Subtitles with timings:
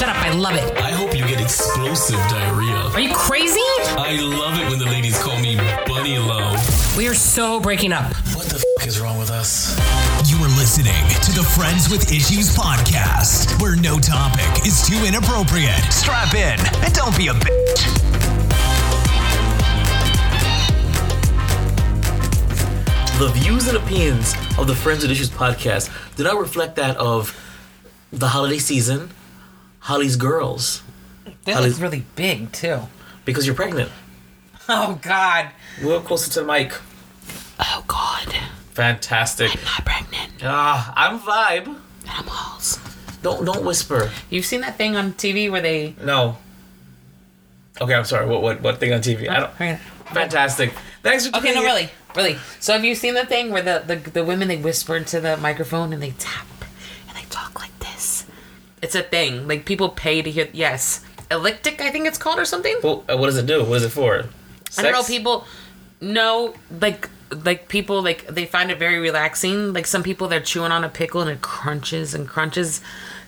[0.00, 0.16] Shut up.
[0.16, 0.78] I love it.
[0.78, 2.74] I hope you get explosive diarrhea.
[2.94, 3.60] Are you crazy?
[3.98, 6.56] I love it when the ladies call me Bunny Love.
[6.96, 8.10] We are so breaking up.
[8.34, 9.76] What the f is wrong with us?
[10.26, 15.84] You are listening to the Friends with Issues podcast, where no topic is too inappropriate.
[15.92, 17.84] Strap in and don't be a bitch.
[23.18, 27.38] The views and opinions of the Friends with Issues podcast do not reflect that of
[28.10, 29.10] the holiday season,
[29.80, 30.82] Holly's girls,
[31.44, 32.80] They How look really big too.
[33.24, 33.90] because you're pregnant.
[34.68, 35.48] Oh God.
[35.82, 36.72] We're closer to the mic.
[37.58, 38.28] Oh God.
[38.74, 39.50] Fantastic.
[39.56, 40.32] I'm not pregnant.
[40.42, 41.66] Ah, I'm vibe.
[42.08, 42.78] I'm Halls.
[43.22, 44.10] Don't don't whisper.
[44.30, 45.94] You've seen that thing on TV where they.
[46.02, 46.38] No.
[47.80, 48.26] Okay, I'm sorry.
[48.26, 49.28] What what what thing on TV?
[49.28, 49.78] I don't.
[50.12, 50.72] Fantastic.
[51.02, 52.36] Thanks for Okay, no, really, really.
[52.60, 55.36] So have you seen the thing where the, the the women they whisper into the
[55.38, 56.46] microphone and they tap
[57.08, 57.79] and they talk like this?
[58.82, 59.46] It's a thing.
[59.46, 60.48] Like people pay to hear.
[60.52, 62.76] Yes, elliptic, I think it's called or something.
[62.82, 63.64] Well, uh, what does it do?
[63.64, 64.24] What is it for?
[64.78, 65.02] I don't know.
[65.02, 65.46] People,
[66.00, 67.08] no, like
[67.44, 69.72] like people like they find it very relaxing.
[69.72, 72.80] Like some people they're chewing on a pickle and it crunches and crunches.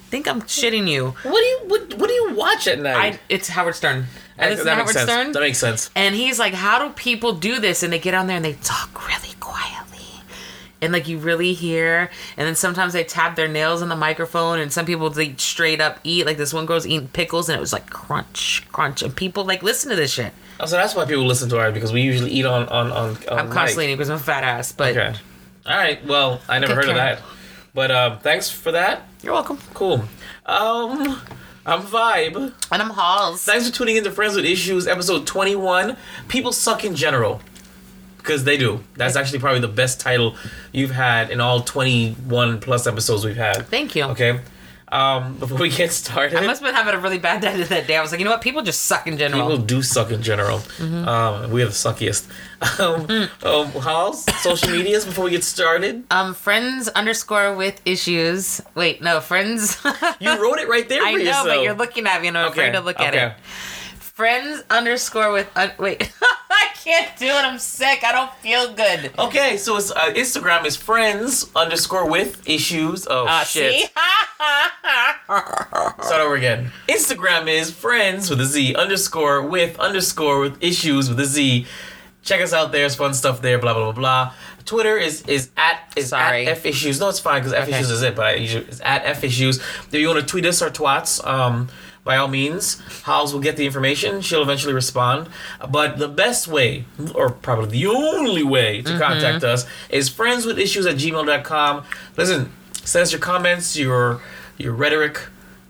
[0.09, 1.15] think I'm shitting you.
[1.23, 3.15] What do you what, what do you watch at night?
[3.15, 4.07] I it's Howard Stern.
[4.39, 5.11] I that listen makes Howard sense.
[5.11, 5.33] Stern.
[5.33, 5.91] That makes sense.
[5.95, 7.83] And he's like, How do people do this?
[7.83, 9.92] And they get on there and they talk really quietly.
[10.83, 14.59] And like you really hear, and then sometimes they tap their nails on the microphone,
[14.59, 16.27] and some people they straight up eat.
[16.27, 19.63] Like this one girl's eating pickles, and it was like crunch, crunch, and people like
[19.63, 20.33] listen to this shit.
[20.59, 23.17] Oh, so that's why people listen to ours because we usually eat on on on.
[23.31, 25.15] on I'm constantly eating because I'm a fat ass, but Okay.
[25.65, 26.05] All right.
[26.05, 26.91] Well, I never heard care.
[26.91, 27.23] of that,
[27.73, 29.07] but um, thanks for that.
[29.23, 29.59] you're welcome.
[29.75, 30.03] Cool.
[30.45, 31.21] Um,
[31.65, 32.35] I'm Vibe.
[32.73, 33.45] And I'm Halls.
[33.45, 35.97] Thanks for tuning in to Friends with Issues, episode 21.
[36.27, 37.41] People suck in general.
[38.23, 38.83] Because they do.
[38.97, 40.37] That's actually probably the best title
[40.73, 43.67] you've had in all 21 plus episodes we've had.
[43.69, 44.05] Thank you.
[44.05, 44.41] Okay.
[44.89, 47.87] Um, before we get started, I must have been having a really bad day that
[47.87, 47.97] day.
[47.97, 48.43] I was like, you know what?
[48.43, 49.49] People just suck in general.
[49.49, 50.59] people do suck in general.
[50.59, 51.09] Mm-hmm.
[51.09, 52.29] Um, we are the suckiest.
[52.79, 53.45] Um, Mm.
[53.45, 56.05] um, how's social medias before we get started?
[56.13, 58.61] um, friends underscore with issues.
[58.77, 59.83] Wait, no, friends.
[60.21, 61.47] You wrote it right there I know, yourself.
[61.49, 63.33] but you're looking at me and I'm afraid to look at it.
[63.99, 66.13] Friends underscore with un- wait.
[66.83, 67.45] I can't do it.
[67.45, 68.03] I'm sick.
[68.05, 69.13] I don't feel good.
[69.19, 73.07] Okay, so it's uh, Instagram is friends underscore with issues.
[73.09, 73.91] Oh Uh, shit!
[75.29, 76.73] Start over again.
[76.89, 81.67] Instagram is friends with a Z underscore with underscore with issues with a Z.
[82.23, 82.73] Check us out.
[82.73, 82.81] There.
[82.83, 83.59] There's fun stuff there.
[83.59, 84.35] Blah blah blah blah.
[84.65, 86.47] Twitter is is at is Sorry.
[86.47, 87.01] at f issues.
[87.01, 87.77] No, it's fine because f Okay.
[87.79, 88.15] issues is it.
[88.17, 89.59] But I usually it's at f issues.
[89.59, 91.69] If you want to tweet us or twats, um,
[92.05, 94.21] by all means, Halls will get the information.
[94.23, 95.29] She'll eventually respond.
[95.71, 99.01] But the best way, or probably the only way to Mm-hmm.
[99.01, 101.85] contact us, is friendswithissues at gmail.com.
[102.17, 104.21] Listen, send us your comments, your
[104.59, 105.21] your rhetoric,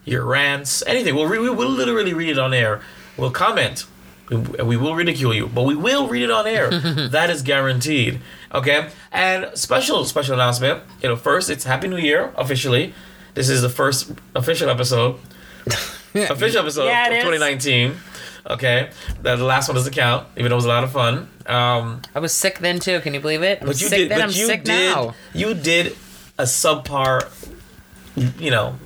[0.05, 1.15] your rants, anything.
[1.15, 2.81] We'll, re- we will literally read it on air.
[3.17, 3.85] We'll comment.
[4.31, 6.71] We, we will ridicule you, but we will read it on air.
[7.11, 8.21] that is guaranteed.
[8.55, 8.89] Okay?
[9.13, 10.83] And special, special announcement.
[11.03, 12.95] You know, first, it's Happy New Year, officially.
[13.35, 15.19] This is the first official episode.
[16.31, 17.25] official episode Yeah, it of is.
[17.41, 17.95] 2019.
[18.51, 18.91] Okay?
[19.23, 21.29] The the last one doesn't count, even though it was a lot of fun.
[21.47, 23.01] Um, I was sick then too.
[23.01, 23.63] Can you believe it?
[23.63, 24.19] I was but you sick did, then.
[24.19, 25.15] but I'm you sick did, now.
[25.33, 25.97] you did
[26.39, 27.29] a subpar,
[28.41, 28.77] you know,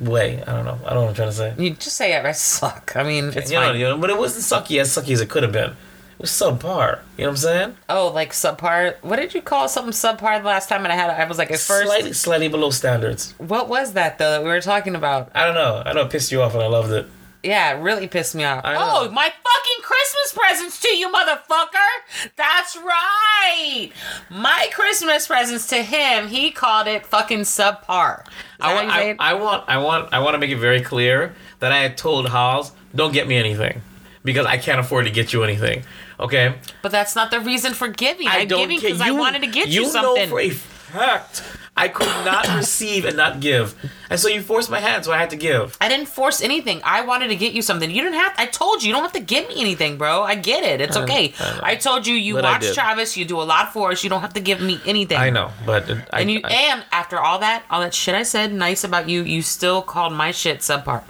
[0.00, 0.42] way.
[0.46, 0.78] I don't know.
[0.84, 1.54] I don't know what I'm trying to say.
[1.58, 2.24] You just say it.
[2.24, 2.92] I suck.
[2.96, 3.78] I mean, it's you know, fine.
[3.78, 5.74] you know, but it wasn't sucky as sucky as it could have been.
[6.14, 7.00] It was subpar.
[7.16, 7.76] You know what I'm saying?
[7.88, 8.96] Oh, like subpar.
[9.02, 10.84] What did you call something subpar the last time?
[10.84, 11.10] And I had.
[11.10, 13.34] I was like, at first, Slightly, slightly below standards.
[13.38, 15.30] what was that though that we were talking about?
[15.34, 15.82] I don't know.
[15.84, 17.06] I know it pissed you off, and I loved it.
[17.42, 18.62] Yeah, it really pissed me off.
[18.64, 22.30] Oh, my fucking Christmas presents to you, motherfucker!
[22.36, 23.90] That's right!
[24.30, 28.24] My Christmas presents to him, he called it fucking subpar.
[28.60, 29.16] I want, I.
[29.18, 32.28] I want, I want, I want to make it very clear that I had told
[32.30, 33.82] Halls, don't get me anything,
[34.24, 35.84] because I can't afford to get you anything.
[36.18, 36.54] Okay?
[36.82, 38.28] but that's not the reason for giving.
[38.28, 40.24] I am giving because I wanted to get you, you something.
[40.24, 40.50] know for a
[40.94, 41.42] fact
[41.76, 43.74] I could not receive and not give,
[44.08, 45.76] and so you forced my hand, so I had to give.
[45.80, 46.80] I didn't force anything.
[46.84, 47.90] I wanted to get you something.
[47.90, 48.32] You didn't have.
[48.38, 50.22] I told you, you don't have to give me anything, bro.
[50.22, 50.80] I get it.
[50.80, 51.34] It's okay.
[51.38, 51.72] I.
[51.72, 52.72] I, told you, you But watch.
[52.72, 53.16] Travis.
[53.16, 54.04] You do a lot for us.
[54.04, 55.18] You don't have to give me anything.
[55.18, 58.52] I know, but I, And you and after all that, all that shit I said
[58.52, 61.02] nice about you, you still called my shit subpar.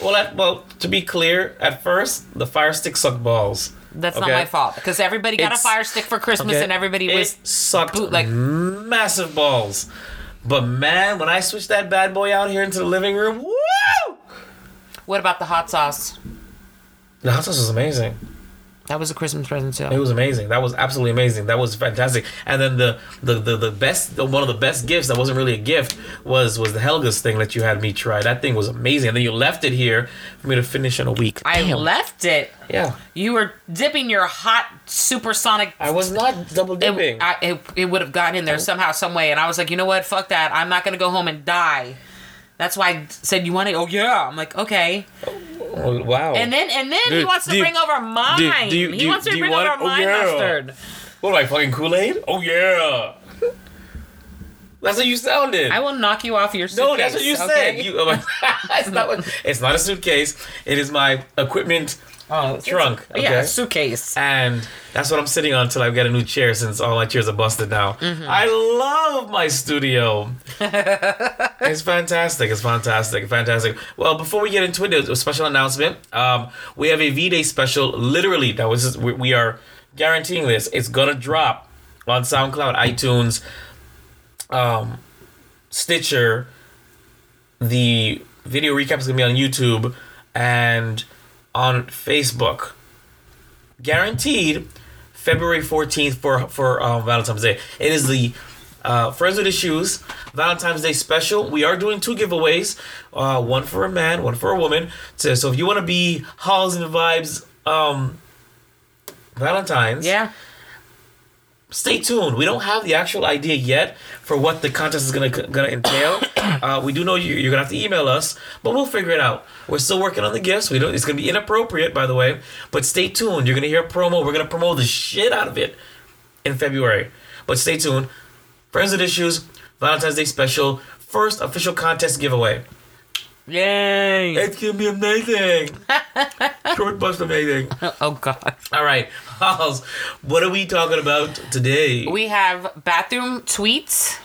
[0.00, 3.72] well, at, well, to be clear, at first the fire stick sucked balls.
[3.94, 6.62] That's not my fault because everybody got It's- a fire stick for Christmas Okay?
[6.64, 7.36] and everybody it was.
[7.44, 8.28] sucked bootleg.
[8.28, 9.86] massive balls.
[10.44, 14.16] But man, when I switched that bad boy out here into the living room, woo!
[15.06, 16.18] What about the hot sauce?
[17.22, 18.16] The hot sauce was amazing.
[18.92, 19.84] That was a Christmas present too.
[19.84, 20.50] It was amazing.
[20.50, 21.46] That was absolutely amazing.
[21.46, 22.26] That was fantastic.
[22.44, 25.38] And then the the the, the best the, one of the best gifts that wasn't
[25.38, 28.20] really a gift was was the Helga's thing that you had me try.
[28.20, 29.08] That thing was amazing.
[29.08, 30.10] And then you left it here
[30.40, 31.40] for me to finish in a week.
[31.42, 31.78] I Damn.
[31.78, 32.50] left it.
[32.68, 32.96] Yeah.
[33.14, 35.72] You were dipping your hot supersonic.
[35.80, 37.16] I was not double dipping.
[37.16, 39.56] It, I, it, it would have gotten in there somehow, some way, and I was
[39.56, 40.04] like, you know what?
[40.04, 40.52] Fuck that.
[40.52, 41.96] I'm not gonna go home and die.
[42.58, 43.74] That's why I said you want to.
[43.74, 44.28] Oh yeah.
[44.28, 45.06] I'm like okay.
[45.26, 45.40] Oh,
[45.74, 46.34] Oh, wow.
[46.34, 48.38] And then and then he wants to do you- bring over mine.
[48.38, 49.80] do- do you- do he wants to bring want over it?
[49.80, 50.22] Oh, my yeah.
[50.24, 50.74] mustard.
[51.20, 52.22] what am I fucking Kool Aid?
[52.28, 53.14] Oh yeah.
[54.82, 55.70] That's what you sounded.
[55.70, 56.84] I will knock you off your suitcase.
[56.84, 57.46] no, that's what you okay?
[57.46, 57.84] said.
[57.84, 58.22] You, oh my-
[58.80, 59.06] it's not.
[59.06, 60.36] What, it's not a suitcase.
[60.64, 61.98] It is my equipment
[62.32, 63.06] oh, trunk.
[63.10, 63.22] Okay.
[63.22, 64.16] Yeah, suitcase.
[64.16, 67.06] and that's what I'm sitting on until I get a new chair since all my
[67.06, 67.92] chairs are busted now.
[67.94, 68.24] Mm-hmm.
[68.26, 70.30] I love my studio.
[70.60, 72.50] it's fantastic.
[72.50, 73.28] It's fantastic.
[73.28, 73.76] Fantastic.
[73.96, 75.98] Well, before we get into it, a special announcement.
[76.12, 77.90] Um, we have a V Day special.
[77.90, 79.60] Literally, that was just, we, we are
[79.96, 80.68] guaranteeing this.
[80.72, 81.68] It's gonna drop
[82.06, 83.42] on SoundCloud, iTunes,
[84.50, 84.98] um,
[85.70, 86.46] Stitcher.
[87.60, 89.94] The video recap is gonna be on YouTube
[90.34, 91.04] and
[91.54, 92.72] on Facebook
[93.82, 94.68] guaranteed
[95.12, 97.58] February 14th for for um, Valentine's Day.
[97.78, 98.32] It is the
[98.84, 99.98] uh, Friends with Issues
[100.34, 101.50] Valentine's Day special.
[101.50, 102.78] We are doing two giveaways,
[103.12, 104.90] uh, one for a man, one for a woman.
[105.16, 108.18] So, so if you want to be Halls and Vibes um,
[109.36, 110.32] Valentine's, Yeah.
[111.72, 112.36] Stay tuned.
[112.36, 116.20] We don't have the actual idea yet for what the contest is gonna gonna entail.
[116.62, 119.20] Uh, we do know you, you're gonna have to email us, but we'll figure it
[119.20, 119.44] out.
[119.66, 120.70] We're still working on the gifts.
[120.70, 120.94] We don't.
[120.94, 122.40] It's gonna be inappropriate, by the way.
[122.70, 123.46] But stay tuned.
[123.46, 124.24] You're gonna hear a promo.
[124.24, 125.76] We're gonna promote the shit out of it
[126.44, 127.10] in February.
[127.46, 128.08] But stay tuned.
[128.70, 129.44] Friends with Issues
[129.80, 130.76] Valentine's Day special.
[130.98, 132.64] First official contest giveaway.
[133.48, 134.34] Yay.
[134.34, 135.70] It's gonna be amazing.
[136.76, 137.68] Short bust amazing.
[138.00, 138.54] oh god.
[138.72, 139.84] All right, Halls.
[140.22, 142.06] What are we talking about today?
[142.06, 144.18] We have bathroom tweets.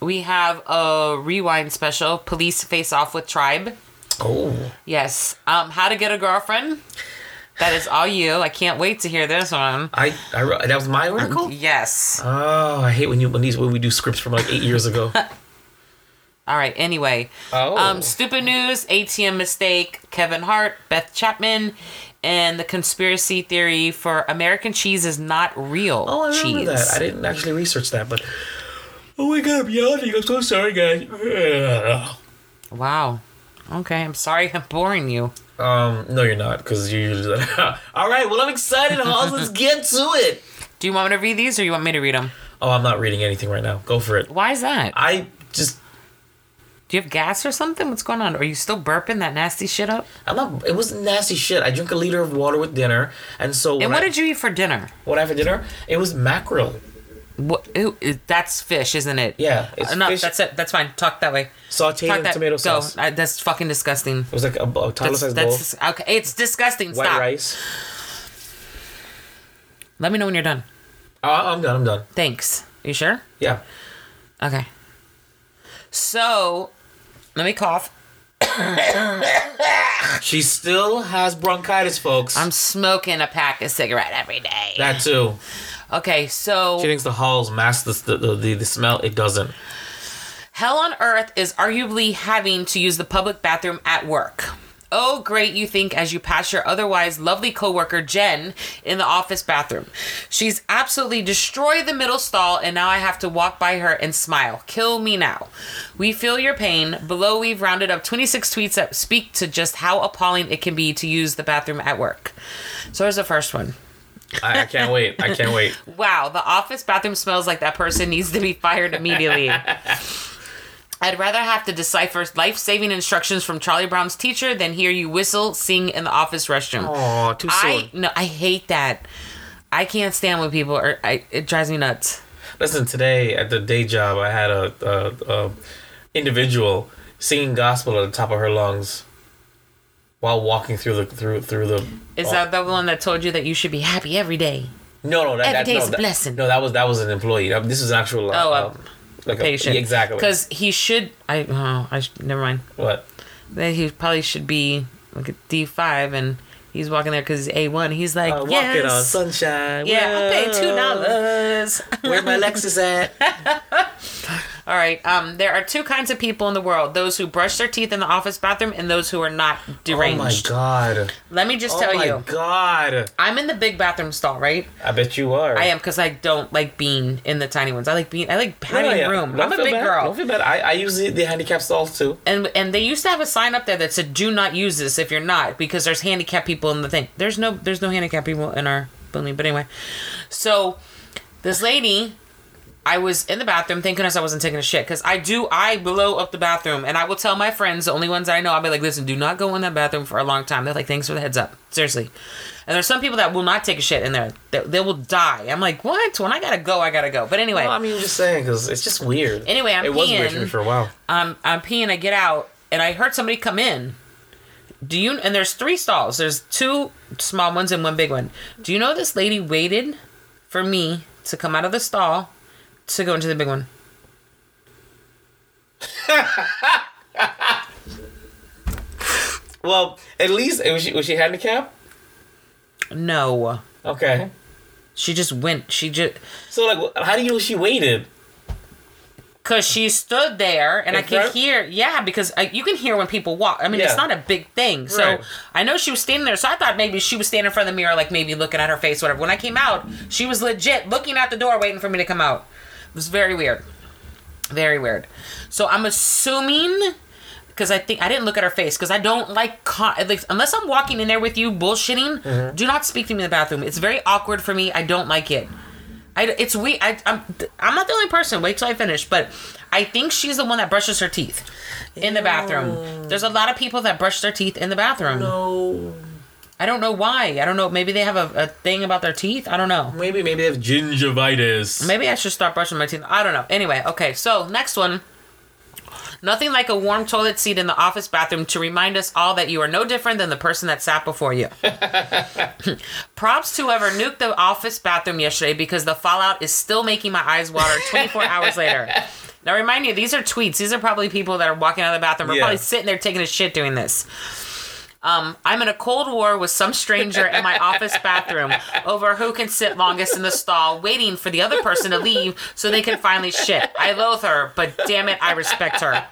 [0.00, 2.18] We have a rewind special.
[2.18, 3.76] Police face off with tribe.
[4.20, 4.54] oh.
[4.84, 5.36] Yes.
[5.46, 6.80] Um, how to get a girlfriend.
[7.58, 8.34] That is all you.
[8.34, 9.90] I can't wait to hear this one.
[9.92, 11.50] I, I wrote- that was my article.
[11.50, 12.20] Yes.
[12.22, 14.86] Oh, I hate when you when these when we do scripts from like eight years
[14.86, 15.10] ago.
[16.48, 16.72] All right.
[16.76, 17.30] Anyway.
[17.52, 17.76] Oh.
[17.76, 18.84] Um, stupid news.
[18.86, 20.00] ATM mistake.
[20.10, 20.76] Kevin Hart.
[20.88, 21.74] Beth Chapman.
[22.24, 26.44] And the conspiracy theory for American cheese is not real Oh, I cheese.
[26.44, 26.94] remember that.
[26.96, 28.20] I didn't actually research that, but
[29.16, 30.12] oh my god, I'm yawning.
[30.16, 31.06] I'm so sorry, guys.
[32.72, 33.20] Wow.
[33.70, 34.02] Okay.
[34.02, 35.30] I'm sorry I'm boring you.
[35.58, 37.78] Um, no, you're not, because you usually do that.
[37.94, 39.32] All right, well, I'm excited, Halls.
[39.32, 40.42] Let's get to it.
[40.78, 42.30] Do you want me to read these or you want me to read them?
[42.62, 43.78] Oh, I'm not reading anything right now.
[43.84, 44.30] Go for it.
[44.30, 44.92] Why is that?
[44.96, 45.78] I just,
[46.88, 47.90] Do you have gas or something?
[47.90, 48.34] What's going on?
[48.36, 50.06] Are you still burping that nasty shit up?
[50.26, 50.66] I'm not.
[50.66, 51.62] It was nasty shit.
[51.62, 54.24] I drink a liter of water with dinner, and so And what I, did you
[54.24, 54.88] eat for dinner?
[55.04, 55.64] what I had for dinner?
[55.86, 56.76] It was mackerel.
[57.36, 57.68] What?
[57.76, 59.34] Ew, it- that's fish, isn't it?
[59.38, 60.08] Yeah, it's uh, Enough.
[60.08, 60.20] fish.
[60.22, 60.56] That's it.
[60.56, 60.90] That's fine.
[60.96, 61.50] Talk that way.
[61.70, 62.32] Sauteed Talk in that.
[62.32, 62.56] tomato Go.
[62.56, 62.96] sauce.
[62.96, 64.20] I, that's fucking disgusting.
[64.20, 65.50] It was like a, a toddler-sized bowl.
[65.50, 66.04] that's okay.
[66.16, 66.94] It's disgusting.
[66.96, 67.20] White Stop.
[67.20, 67.58] rice.
[69.98, 70.64] Let me know when you're done.
[71.22, 71.76] Oh, I'm done.
[71.76, 72.02] I'm done.
[72.12, 72.64] Thanks.
[72.82, 73.20] You sure?
[73.40, 73.60] Yeah.
[74.42, 74.66] Okay.
[75.90, 76.70] So,
[77.38, 77.90] let me cough.
[80.20, 82.36] She still has bronchitis, folks.
[82.36, 84.74] I'm smoking a pack of cigarette every day.
[84.78, 85.34] that too.
[85.92, 88.98] Okay, so She thinks the halls mask the the, the the smell.
[89.00, 89.50] It doesn't.
[90.52, 94.50] Hell on Earth is arguably having to use the public bathroom at work.
[94.90, 99.42] Oh, great, you think as you pass your otherwise lovely coworker Jen in the office
[99.42, 99.86] bathroom.
[100.30, 104.14] She's absolutely destroyed the middle stall, and now I have to walk by her and
[104.14, 104.62] smile.
[104.66, 105.48] Kill me now.
[105.98, 106.98] We feel your pain.
[107.06, 110.94] Below, we've rounded up 26 tweets that speak to just how appalling it can be
[110.94, 112.32] to use the bathroom at work.
[112.92, 113.74] So here's the first one.
[114.42, 115.22] I, I can't wait.
[115.22, 115.76] I can't wait.
[115.98, 119.50] Wow, the office bathroom smells like that person needs to be fired immediately.
[121.00, 125.08] I'd rather have to decipher life saving instructions from Charlie Brown's teacher than hear you
[125.08, 126.84] whistle, sing in the office restroom.
[126.88, 127.70] Oh, too soon.
[127.70, 129.06] I no, I hate that.
[129.70, 130.98] I can't stand when people are.
[131.04, 132.22] I, it drives me nuts.
[132.58, 135.50] Listen, today at the day job, I had a, a, a
[136.14, 139.04] individual singing gospel at the top of her lungs
[140.20, 141.86] while walking through the through through the.
[142.16, 144.66] Is oh, that the one that told you that you should be happy every day?
[145.04, 146.34] no no that, every that, day no, a that- blessing.
[146.34, 147.50] No, that was that was an employee.
[147.68, 148.32] This is an actual.
[148.32, 148.82] Uh, Oh, um,
[149.28, 149.76] like Patient.
[149.76, 150.16] A, exactly.
[150.16, 151.10] Because he should.
[151.28, 151.46] I.
[151.48, 152.00] Oh, I.
[152.00, 152.60] sh- Never mind.
[152.76, 153.06] what?
[153.52, 156.36] That he probably should be like a D five, and
[156.72, 157.90] he's walking there because he's A one.
[157.92, 158.74] He's like, Uh, yes.
[158.76, 159.86] Walking on sunshine.
[159.86, 161.80] Yeah, I'll pay two dollars.
[162.02, 163.12] Where my Lexus at?
[164.68, 165.04] All right.
[165.06, 167.90] Um, there are two kinds of people in the world: those who brush their teeth
[167.90, 170.20] in the office bathroom, and those who are not deranged.
[170.20, 171.12] Oh my god.
[171.30, 172.12] Let me just Oh tell you.
[172.12, 173.10] Oh my god.
[173.18, 174.66] I'm in the big bathroom stall, right?
[174.84, 175.56] I bet you are.
[175.56, 177.88] I am because I don't like being in the tiny ones.
[177.88, 178.30] I like being.
[178.30, 179.08] I like having yeah.
[179.08, 179.32] room.
[179.34, 179.84] Don't I'm a big bad.
[179.84, 180.04] girl.
[180.04, 180.42] Don't feel bad.
[180.42, 182.18] I, I use the, the handicap stalls too.
[182.26, 184.76] and and they used to have a sign up there that said "Do not use
[184.76, 187.08] this if you're not," because there's handicapped people in the thing.
[187.16, 189.66] There's no there's no handicapped people in our building, but anyway.
[190.28, 190.78] So
[191.40, 192.16] this lady,
[192.88, 193.82] I was in the bathroom.
[193.82, 196.86] Thank goodness I wasn't taking a shit because I do I blow up the bathroom,
[196.86, 199.04] and I will tell my friends, the only ones I know, I'll be like, listen,
[199.04, 200.64] do not go in that bathroom for a long time.
[200.64, 202.08] They're like, thanks for the heads up, seriously.
[202.66, 204.32] And there's some people that will not take a shit in there.
[204.52, 205.48] They, they will die.
[205.50, 206.18] I'm like, what?
[206.18, 207.26] When I gotta go, I gotta go.
[207.26, 209.46] But anyway, Well, I mean, I'm just saying because it's just weird.
[209.46, 210.40] Anyway, I'm it was weird for peeing.
[210.40, 210.88] me for a while.
[211.10, 211.90] I'm I'm peeing.
[211.90, 213.96] I get out, and I heard somebody come in.
[214.86, 215.18] Do you?
[215.18, 216.16] And there's three stalls.
[216.16, 218.30] There's two small ones and one big one.
[218.62, 219.96] Do you know this lady waited
[220.48, 222.30] for me to come out of the stall
[222.88, 223.66] to go into the big one?
[229.62, 231.74] Well, at least was she was she handicapped?
[232.94, 234.30] No, Okay.
[234.94, 235.70] she just went.
[235.72, 236.14] She just
[236.48, 238.06] So like, how do you know she waited?
[239.42, 242.96] Cause she stood there and I In could hear, yeah, because uh, you can hear
[242.98, 243.60] when people walk.
[243.62, 244.88] I mean, it's not a big thing.
[244.88, 245.20] So Right.
[245.54, 246.36] I know she was standing there.
[246.36, 248.60] So I thought maybe she was standing in front of the mirror, like maybe looking
[248.60, 249.20] at her face, whatever.
[249.20, 252.04] When I came out, she was legit looking at the door, waiting for me to
[252.04, 252.46] come out.
[252.88, 253.64] It was very weird,
[254.48, 255.06] very weird.
[255.48, 256.92] So I'm assuming
[257.48, 260.22] because I think I didn't look at her face because I don't like, con- like
[260.30, 262.22] unless I'm walking in there with you bullshitting.
[262.22, 262.54] Mm-hmm.
[262.56, 263.64] Do not speak to me in the bathroom.
[263.64, 264.70] It's very awkward for me.
[264.72, 265.48] I don't like it.
[266.16, 266.78] I, it's we.
[266.80, 267.22] I, I'm.
[267.60, 268.42] I'm not the only person.
[268.42, 269.08] Wait till I finish.
[269.08, 269.28] But
[269.70, 271.48] I think she's the one that brushes her teeth
[271.94, 273.08] in the bathroom.
[273.08, 275.20] There's a lot of people that brush their teeth in the bathroom.
[275.20, 275.94] No.
[276.60, 277.38] I don't know why.
[277.40, 277.68] I don't know.
[277.68, 279.46] Maybe they have a, a thing about their teeth.
[279.46, 279.92] I don't know.
[279.92, 281.86] Maybe maybe they have gingivitis.
[281.86, 283.02] Maybe I should start brushing my teeth.
[283.06, 283.44] I don't know.
[283.48, 284.12] Anyway, okay.
[284.12, 285.00] So next one.
[286.20, 289.50] Nothing like a warm toilet seat in the office bathroom to remind us all that
[289.50, 291.46] you are no different than the person that sat before you.
[293.14, 297.22] Props to whoever nuked the office bathroom yesterday because the fallout is still making my
[297.24, 298.88] eyes water 24 hours later.
[299.44, 300.56] Now, remind you, these are tweets.
[300.58, 302.40] These are probably people that are walking out of the bathroom or Yeah.
[302.42, 304.04] probably sitting there taking a shit doing this.
[305.02, 308.52] Um, I'm in a cold war with some stranger in my office bathroom
[308.84, 312.36] over who can sit longest in the stall, waiting for the other person to leave
[312.56, 313.70] so they can finally shit.
[313.78, 316.04] I loathe her, but damn it, I respect her.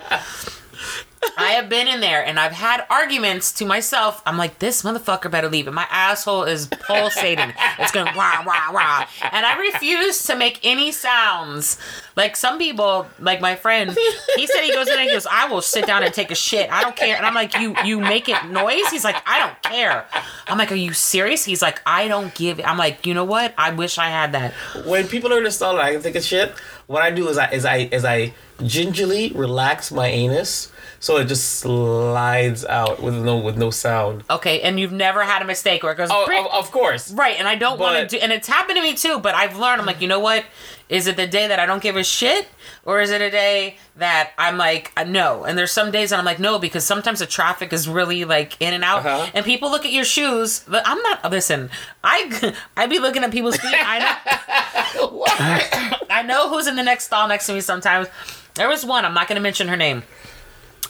[1.39, 4.23] I have been in there and I've had arguments to myself.
[4.27, 5.67] I'm like, this motherfucker better leave.
[5.67, 7.53] And my asshole is pulsating.
[7.79, 9.07] It's going wah, wah, wah.
[9.21, 11.79] And I refuse to make any sounds.
[12.17, 13.91] Like some people, like my friend,
[14.37, 16.35] he said he goes in and he goes, I will sit down and take a
[16.35, 16.73] shit.
[16.73, 17.17] I don't care.
[17.17, 18.89] And I'm like, you you make it noise?
[18.91, 20.07] He's like, I don't care.
[20.47, 21.45] I'm like, are you serious?
[21.45, 23.53] He's like, I don't give I'm like, you know what?
[23.59, 24.55] I wish I had that.
[24.87, 26.55] when people are in stall and I can take a shit,
[26.87, 28.33] what I do is I is I is I
[28.65, 34.25] gingerly relax my anus so it just slides out with no with no sound.
[34.31, 37.11] Okay, and you've never had a mistake where it goes Oh, of, of course.
[37.13, 39.19] Right, and I don't want to do, and it's happened to me too.
[39.21, 40.45] But I've learned, I'm like, you know what?
[40.89, 42.47] Is it the day that I don't give a shit,
[42.85, 45.43] or is it a day that I'm like, uh, no?
[45.45, 48.57] And there's some days that I'm like, no, because sometimes the traffic is really like
[48.61, 49.31] in and out, Uh-huh.
[49.35, 50.65] and people look at your shoes.
[50.69, 51.29] But I'm not.
[51.31, 51.71] Listen,
[52.05, 53.75] I I be looking at people's feet.
[53.75, 55.25] I know.
[56.11, 57.61] I know who's in the next stall next to me.
[57.61, 58.09] Sometimes
[58.55, 59.05] there was one.
[59.05, 60.03] I'm not going to mention her name,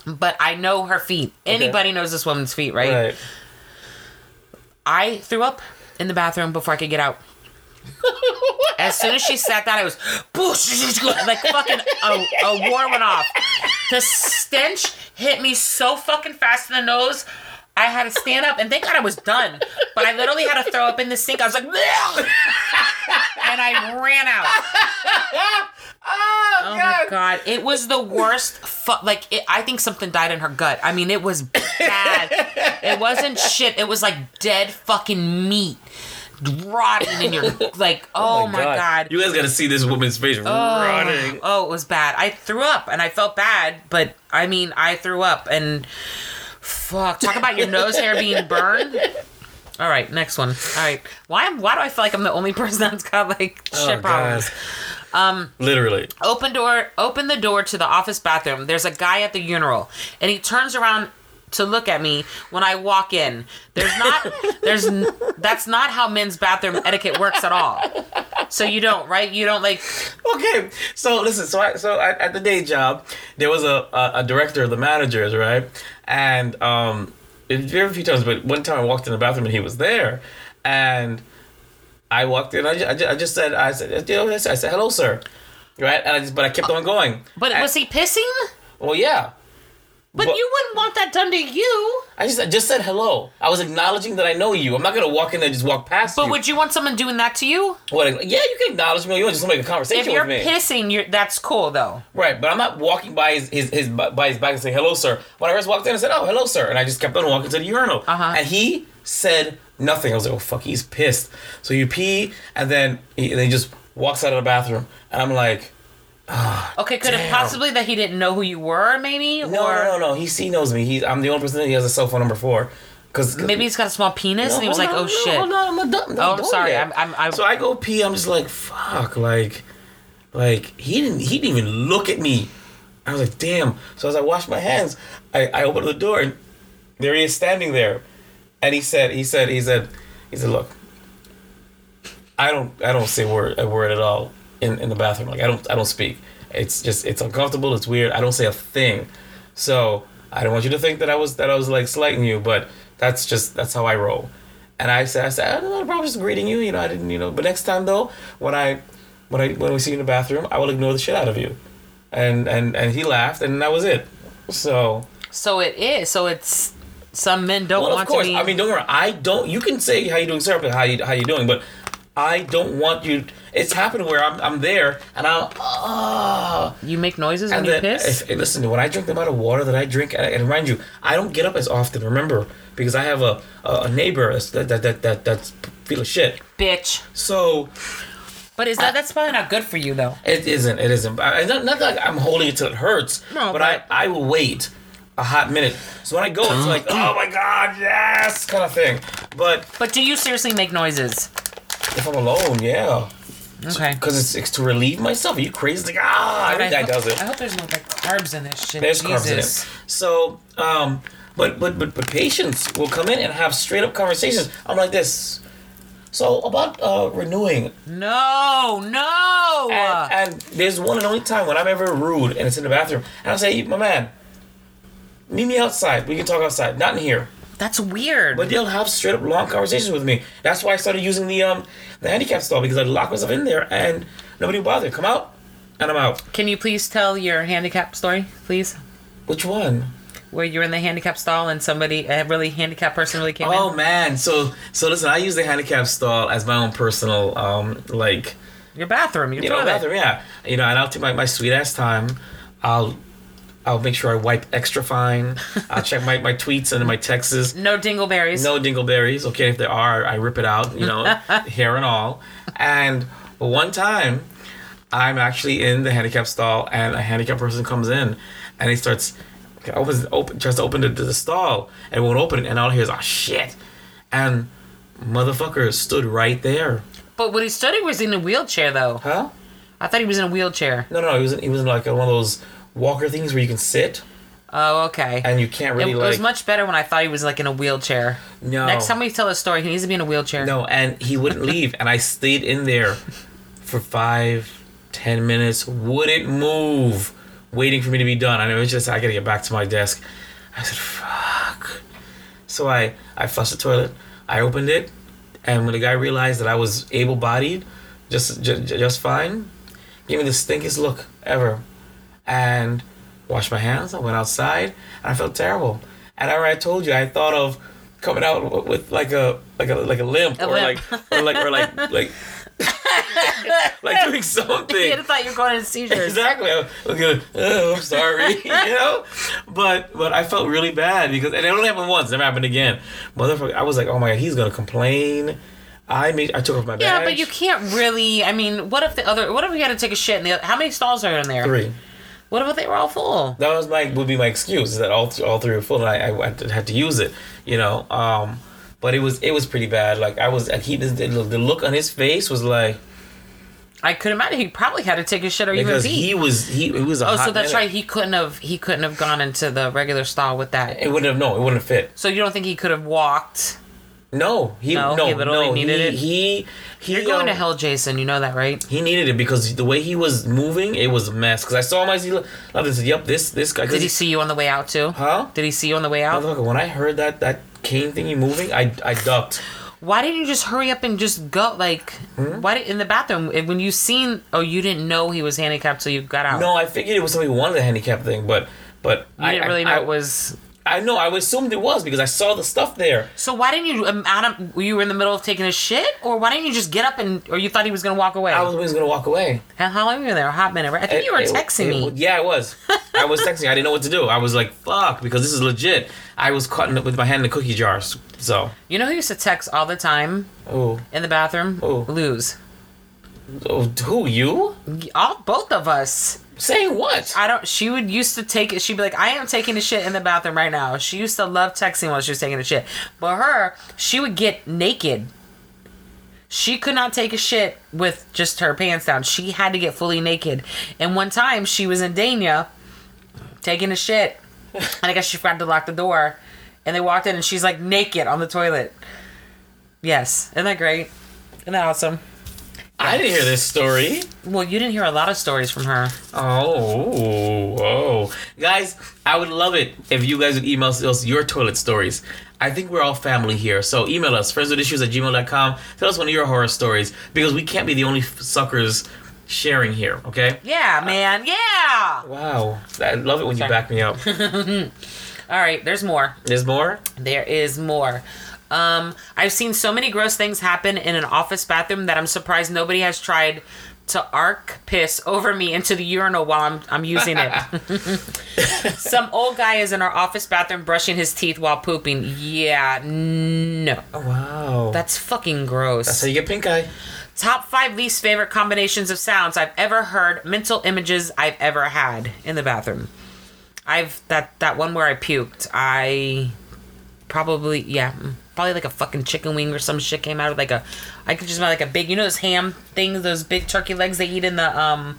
[0.06, 1.32] but I know her feet.
[1.44, 3.14] Anybody knows this woman's feet, Right.
[4.86, 5.60] I threw up
[5.98, 7.18] in the bathroom before I could get out.
[8.78, 9.96] As soon as she sat down, I was
[11.26, 13.26] like fucking a, a war went off.
[13.90, 17.24] The stench hit me so fucking fast in the nose.
[17.76, 19.60] I had to stand up, and thank God I was done.
[19.94, 21.40] But I literally had to throw up in the sink.
[21.40, 22.18] I was like, "Bleh!"
[23.44, 24.46] and I ran out.
[26.06, 28.58] Oh, Oh my god, it was the worst.
[28.58, 30.80] Fu- like it, I think something died in her gut.
[30.82, 32.28] I mean, it was bad.
[32.82, 33.78] it wasn't shit.
[33.78, 35.76] It was like dead fucking meat,
[36.64, 38.08] rotting in your like.
[38.14, 39.08] Oh, my oh god.
[39.10, 41.40] You guys gotta see this woman's face oh, running.
[41.42, 42.14] Oh, it was bad.
[42.16, 45.86] I threw up and I felt bad, but I mean, I threw up and
[46.60, 47.20] fuck.
[47.20, 48.98] Talk about your nose hair being burned.
[49.78, 50.50] All right, next one.
[50.50, 51.50] All right, why?
[51.52, 54.00] Why do I feel like I'm the only person that's got like oh, shit Oh,
[54.00, 54.50] problems?
[55.16, 55.48] God.
[55.58, 56.08] Literally.
[56.22, 59.88] open door open the door to the office bathroom there's a guy at the urinal
[60.20, 61.08] and he turns around
[61.52, 63.44] to look at me when i walk in
[63.74, 64.26] there's not
[64.62, 65.06] there's n-
[65.38, 67.80] that's not how men's bathroom etiquette works at all
[68.48, 69.80] so you don't right you don't like
[70.34, 71.46] Okay, so listen.
[71.46, 73.06] So I, so at, at the day job,
[73.38, 75.64] there was a, a a director of the managers, right?
[76.04, 77.12] And um,
[77.48, 79.78] it very few times, but one time I walked in the bathroom and he was
[79.78, 80.20] there,
[80.62, 81.22] and
[82.10, 82.66] I walked in.
[82.66, 85.20] I just, I just, I just said, I said, you know, I said, hello, sir.
[85.78, 86.02] right?
[86.04, 87.22] And I just, but I kept on going.
[87.36, 88.30] But And- was he pissing?
[88.78, 89.30] Well, yeah.
[90.14, 92.02] But, But- you wouldn't want that done to you.
[92.16, 93.28] I just I just said hello.
[93.38, 94.74] I was acknowledging that I know you.
[94.74, 96.22] I'm not gonna walk in there and just walk past you.
[96.22, 96.32] But you.
[96.32, 97.76] would you want someone doing that to you?
[97.90, 99.18] What, yeah, you can acknowledge me.
[99.18, 101.70] You want just make a If conversation you're with me, pissing, you're pissing, that's cool
[101.70, 102.02] though.
[102.14, 102.40] right?
[102.40, 105.20] But I'm not walking by his, his his by his back and saying hello, sir.
[105.38, 107.26] When I first walked in, I said, "Oh, hello, sir," and I just kept on
[107.26, 108.02] walking to the urinal.
[108.08, 108.34] Uh-huh.
[108.38, 110.12] And he said nothing.
[110.12, 111.30] I was like, "Oh fuck, he's pissed."
[111.62, 115.22] So you pee, and then he, and he just walks out of the bathroom, and
[115.22, 115.72] I'm like,
[116.28, 119.42] oh, Okay, could it possibly that he didn't know who you were, maybe?
[119.42, 120.84] "No, or no, no, no." He he knows me.
[120.84, 122.70] He I'm the only person that he has a cell phone number for.
[123.12, 125.24] Cause, maybe he's got a small penis and he was like, hold "Oh on, no,
[125.24, 126.76] shit." hold on, I'm not done- I'm Oh, I'm sorry.
[126.76, 128.02] I'm, I'm, I'm So I go pee.
[128.02, 129.62] I'm just like, fuck, like,
[130.34, 132.50] like he didn't he didn't even look at me.
[133.06, 133.76] I was like, damn.
[133.96, 134.98] So as I wash my hands,
[135.32, 136.36] I, I open the door and
[136.98, 138.02] there he is standing there,
[138.66, 139.88] and he said, he said, he said,
[140.30, 140.68] he said, look,
[142.38, 145.28] I don't I don't say word a word at all in, in the bathroom.
[145.28, 146.18] Like I don't I don't speak.
[146.50, 147.74] It's just it's uncomfortable.
[147.74, 148.12] It's weird.
[148.12, 149.06] I don't say a thing.
[149.54, 152.24] So I don't want you to think that I was that I was like slighting
[152.24, 152.68] you, but
[152.98, 154.28] that's just that's how I roll.
[154.78, 156.58] And I said I said I don't know, probably just greeting you.
[156.58, 157.30] You know I didn't you know.
[157.30, 158.80] But next time though, when I
[159.28, 161.28] when I when we see you in the bathroom, I will ignore the shit out
[161.28, 161.56] of you.
[162.12, 164.06] And and and he laughed, and that was it.
[164.50, 166.10] So so it is.
[166.10, 166.72] So it's
[167.16, 168.26] some men don't well, of course.
[168.26, 168.36] to be.
[168.36, 168.84] I mean, don't worry.
[168.86, 169.48] I don't.
[169.48, 171.62] You can say how you doing, sir, but how you how you doing, but
[172.16, 173.24] I don't want you.
[173.54, 176.74] It's happened where I'm I'm there and I'm ah.
[176.82, 178.22] you make noises when and you piss.
[178.22, 180.68] if, listen, when I drink the amount of water that I drink, and, and remind
[180.68, 182.04] you, I don't get up as often.
[182.04, 185.50] Remember, because I have a a, a neighbor that's- that that that that that's
[185.84, 186.40] feel of shit.
[186.58, 187.02] Bitch.
[187.14, 187.68] So
[188.56, 190.16] But is that that's probably not good for you though?
[190.24, 190.78] it isn't.
[190.78, 191.18] It isn't.
[191.18, 193.22] I, not not like I'm holding it till it hurts.
[193.32, 194.70] No, but, but- I I will wait
[195.18, 195.76] a hot minute.
[196.04, 199.00] So when I go, it's like oh my god, yes, kind of thing.
[199.36, 201.30] But But do you seriously make noises?
[201.96, 203.08] if I'm alone, yeah.
[203.64, 203.92] Okay.
[203.94, 205.38] Because it's, it's to relieve myself.
[205.38, 205.86] Are you crazy?
[205.86, 207.22] Like, ah, every I guy hope, does it.
[207.22, 208.82] I hope there's no like carbs in this shit.
[208.82, 209.24] There's Jesus.
[209.24, 209.90] carbs in it.
[209.90, 211.00] So, um,
[211.36, 214.50] but but but but patients will come in and have straight up conversations.
[214.66, 215.40] I'm like this.
[216.10, 219.68] So about uh, renewing, No, no.
[219.70, 222.70] and, and there's one and only time when I'm ever rude and it's in the
[222.70, 224.08] bathroom, and I'll say, my man,
[225.28, 226.06] meet me outside.
[226.08, 227.28] We can talk outside, not in here.
[227.58, 228.36] that's weird.
[228.36, 230.22] But they'll have straight up long conversations with me.
[230.42, 231.64] That's why I started using the um
[232.00, 234.04] the handicap stall because I'd lock myself in there and
[234.40, 234.90] nobody would bother.
[234.90, 235.32] Come out,
[235.80, 236.22] and I'm out.
[236.32, 238.74] Can you please tell your handicap story, please?
[239.26, 239.86] Which one?
[240.30, 243.70] Where you're in the handicap stall and somebody, a really handicapped person, really came Oh
[243.70, 243.76] in.
[243.76, 248.34] man, so so listen, I use the handicap stall as my own personal um like
[248.74, 249.66] Your bathroom, your you know toilet.
[249.66, 250.22] bathroom, yeah.
[250.44, 252.08] You know, and I'll take my, my sweet ass time.
[252.62, 252.98] I'll
[253.66, 255.36] I'll make sure I wipe extra fine.
[255.68, 257.54] I'll check my, my tweets and my texts.
[257.54, 258.44] No dingleberries.
[258.44, 259.26] No dingleberries.
[259.26, 260.78] Okay, if there are, I rip it out.
[260.78, 261.04] You know,
[261.48, 262.20] hair and all.
[262.54, 263.04] And
[263.38, 264.22] one time,
[264.92, 268.16] I'm actually in the handicap stall, and a handicap person comes in,
[268.58, 269.14] and he starts
[269.74, 272.76] opens open tries to open the, the stall, and won't open it, and all he
[272.76, 273.56] hears oh shit,
[274.12, 274.48] and
[275.00, 276.82] motherfucker stood right there.
[277.16, 278.98] But when he stood, he was in a wheelchair, though.
[278.98, 279.30] Huh?
[279.80, 280.86] I thought he was in a wheelchair.
[280.90, 282.42] No, no, he was in, he was in like one of those
[282.76, 284.02] walker things where you can sit
[284.52, 285.20] Oh, okay.
[285.24, 287.40] and you can't really it like was much better when I thought he was like
[287.40, 288.18] in a wheelchair.
[288.40, 290.46] no Next time we tell a story, he needs to be in a wheelchair.
[290.46, 292.94] no, and he wouldn't leave, and I stayed in there
[293.60, 294.62] for five,
[294.92, 297.12] ten minutes, wouldn't move,
[297.52, 298.40] waiting for me to be done.
[298.40, 300.00] And it was just I gotta get back to my desk.
[300.56, 301.82] I said, "Fuck."
[302.46, 303.90] So I I flushed the toilet.
[304.28, 304.90] I opened it,
[305.44, 307.64] and when the guy realized that I was able-bodied,
[308.10, 309.50] just just, just fine,
[310.06, 311.60] gave me the stinkiest look ever,
[312.26, 312.82] and
[313.28, 313.94] washed my hands.
[313.94, 315.80] I went outside, and I felt terrible.
[316.18, 317.58] And I already told you, I thought of
[318.00, 320.80] coming out with like a like a like a limp, A or limp.
[320.90, 322.10] like or like or like like
[323.82, 324.90] like doing something.
[324.90, 325.98] had thought you were going into seizures.
[325.98, 326.50] Exactly.
[326.50, 329.04] I was gonna, oh, I'm sorry, you know.
[329.48, 332.10] But but I felt really bad because and it only happened once.
[332.10, 332.80] Never happened again.
[333.16, 335.38] Motherfucker, I was like, oh my god, he's gonna complain.
[335.88, 337.04] I made I took off my Yeah, badge.
[337.06, 338.24] but you can't really.
[338.24, 339.32] I mean, what if the other?
[339.32, 340.16] What if we had to take a shit?
[340.18, 341.44] And the, how many stalls are in there?
[341.44, 341.72] three.
[342.28, 343.36] What if they were all full?
[343.38, 345.84] That was my would be my excuse is that all th- all three were full
[345.84, 347.12] and I, I had to- use it,
[347.44, 347.86] you know.
[347.90, 348.40] Um,
[348.80, 349.98] but it was it was pretty bad.
[349.98, 352.76] Like I was, he the, the look on his face was like
[353.82, 356.06] I could imagine he probably had to take a shit or because even pee.
[356.06, 357.54] he was he it was a oh, so that's minute.
[357.54, 357.70] right.
[357.70, 358.38] He couldn't have.
[358.38, 360.82] He couldn't have gone into the regular stall with that.
[360.82, 361.92] It wouldn't have no, it wouldn't have fit.
[361.94, 363.58] So you don't think he could have walked?
[364.18, 365.94] No, he No, no he no needed he, it?
[365.94, 366.46] he
[366.80, 367.98] he You're going to um, hell, Jason.
[367.98, 368.62] You know that, right?
[368.64, 371.42] He needed it because the way he was moving, it was a mess.
[371.44, 372.16] Because I saw him, I see,
[372.54, 374.90] I said, "Yep, this this guy." Did he see you on the way out too?
[374.90, 375.26] Huh?
[375.34, 376.22] Did he see you on the way out?
[376.38, 379.42] When I heard that that cane thingy moving, I I ducked.
[379.80, 381.54] Why didn't you just hurry up and just go?
[381.58, 382.40] Like, Hmm?
[382.40, 384.22] why did, in the bathroom eh, when you seen?
[384.32, 386.40] Oh, you didn't know he was handicapped, so you got out.
[386.40, 388.48] No, I figured it was somebody who wanted the handicap thing, but
[388.82, 390.36] but you I didn't I- really know I, it was.
[390.66, 390.96] I know.
[390.96, 393.08] I assumed it was because I saw the stuff there.
[393.14, 394.52] So why didn't you, um, Adam?
[394.56, 396.84] You were in the middle of taking a shit, or why didn't you just get
[396.84, 398.32] up and, or you thought he was gonna walk away?
[398.32, 399.40] I was always gonna walk away.
[399.56, 400.28] how, how long were you there?
[400.28, 400.82] A hot minute, right?
[400.82, 401.92] I think you were It- texting it- me.
[401.94, 402.56] Yeah, I was.
[402.94, 403.48] I was texting.
[403.48, 404.06] I didn't know what to do.
[404.06, 405.88] I was like, "Fuck," because this is legit.
[406.18, 407.96] I was caught in- with my hand in the cookie jars.
[408.18, 411.58] So, You know who used to text all the time oh, in the bathroom?
[411.60, 411.84] Who?
[411.84, 412.36] Lose.
[413.48, 414.56] oh, who you
[414.94, 416.20] All both of us.
[416.36, 417.12] Saying what?
[417.16, 417.46] I don't.
[417.46, 418.62] She would used to take it.
[418.62, 421.16] She'd be like, "I am taking a shit in the bathroom right now." She used
[421.16, 422.64] to love texting while she was taking a shit.
[423.00, 425.06] But her, she would get naked.
[426.28, 429.04] She could not take a shit with just her pants down.
[429.04, 430.42] She had to get fully naked.
[430.78, 432.48] And one time, she was in Dania
[433.42, 434.18] taking a shit,
[434.54, 436.18] and I guess she forgot to lock the door.
[436.64, 438.72] And they walked in, and she's like naked on the toilet.
[439.82, 440.90] Yes, isn't that great?
[441.42, 442.00] Isn't that awesome?
[442.86, 444.02] I didn't hear this story.
[444.24, 445.88] Well, you didn't hear a lot of stories from her.
[446.14, 451.56] Oh, oh, guys, I would love it if you guys would email us your toilet
[451.56, 452.02] stories.
[452.40, 455.56] I think we're all family here, so email us friendswithissues at gmail.com.
[455.78, 458.88] Tell us one of your horror stories because we can't be the only suckers
[459.26, 460.00] sharing here.
[460.04, 460.38] Okay?
[460.42, 461.26] Yeah, uh, man.
[461.26, 462.04] Yeah.
[462.04, 463.96] Wow, I love it when you back me up.
[465.28, 466.14] All right, there's more.
[466.24, 466.78] There's more.
[466.96, 468.02] There is more.
[468.50, 472.52] Um, I've seen so many gross things happen in an office bathroom that I'm surprised
[472.52, 473.42] nobody has tried
[473.88, 477.32] to arc piss over me into the urinal while I'm I'm using it.
[478.76, 482.14] Some old guy is in our office bathroom brushing his teeth while pooping.
[482.18, 483.82] Yeah, no.
[483.94, 484.70] Oh, wow.
[484.72, 485.86] That's fucking gross.
[485.86, 486.68] That's how you get pink eye.
[487.16, 492.10] Top five least favorite combinations of sounds I've ever heard, mental images I've ever had
[492.24, 492.88] in the bathroom.
[493.66, 495.48] I've that that one where I puked.
[495.54, 496.30] I
[497.08, 500.38] probably yeah, mm, probably like a fucking chicken wing or some shit came out of
[500.38, 500.62] like a.
[501.06, 503.74] I could just smell like a big, you know, those ham things, those big turkey
[503.74, 504.98] legs they eat in the um.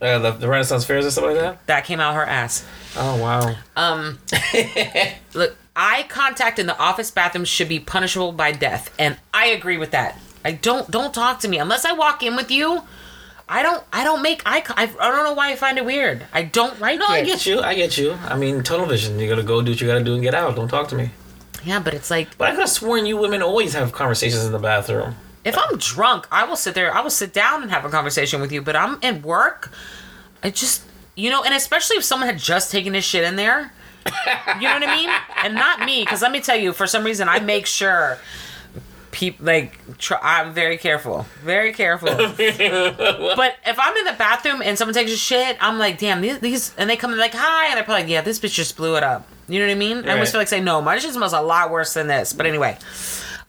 [0.00, 1.66] Uh, the, the Renaissance fairs or something like that.
[1.66, 2.64] That came out her ass.
[2.96, 3.54] Oh wow.
[3.76, 4.18] Um,
[5.34, 9.76] look, eye contact in the office bathroom should be punishable by death, and I agree
[9.78, 10.18] with that.
[10.44, 12.82] I don't don't talk to me unless I walk in with you.
[13.48, 14.62] I don't I don't make eye.
[14.68, 16.26] I, I don't know why I find it weird.
[16.32, 17.10] I don't like No, it.
[17.10, 17.60] I get you.
[17.60, 18.12] I get you.
[18.24, 19.18] I mean, tunnel vision.
[19.18, 20.56] You gotta go do what you gotta do and get out.
[20.56, 21.10] Don't talk to me.
[21.66, 24.52] Yeah, but it's like But I could have sworn you women always have conversations in
[24.52, 25.16] the bathroom.
[25.44, 26.94] if I'm drunk, I will sit there.
[26.94, 28.62] I will sit down and have a conversation with you.
[28.62, 29.70] But I'm at work.
[30.42, 30.82] I just
[31.16, 33.72] you know, and especially if someone had just taken his shit in there.
[34.60, 35.10] You know what I mean?
[35.42, 38.18] And not me, because let me tell you, for some reason, I make sure
[39.16, 42.08] people like try, I'm very careful, very careful.
[42.16, 46.38] but if I'm in the bathroom and someone takes a shit, I'm like, damn, these,
[46.40, 48.76] these and they come in like, hi, and they're probably like, yeah, this bitch just
[48.76, 49.26] blew it up.
[49.48, 50.08] You know what I mean?
[50.08, 52.34] I always feel like saying, no, my shit smells a lot worse than this.
[52.34, 52.76] But anyway,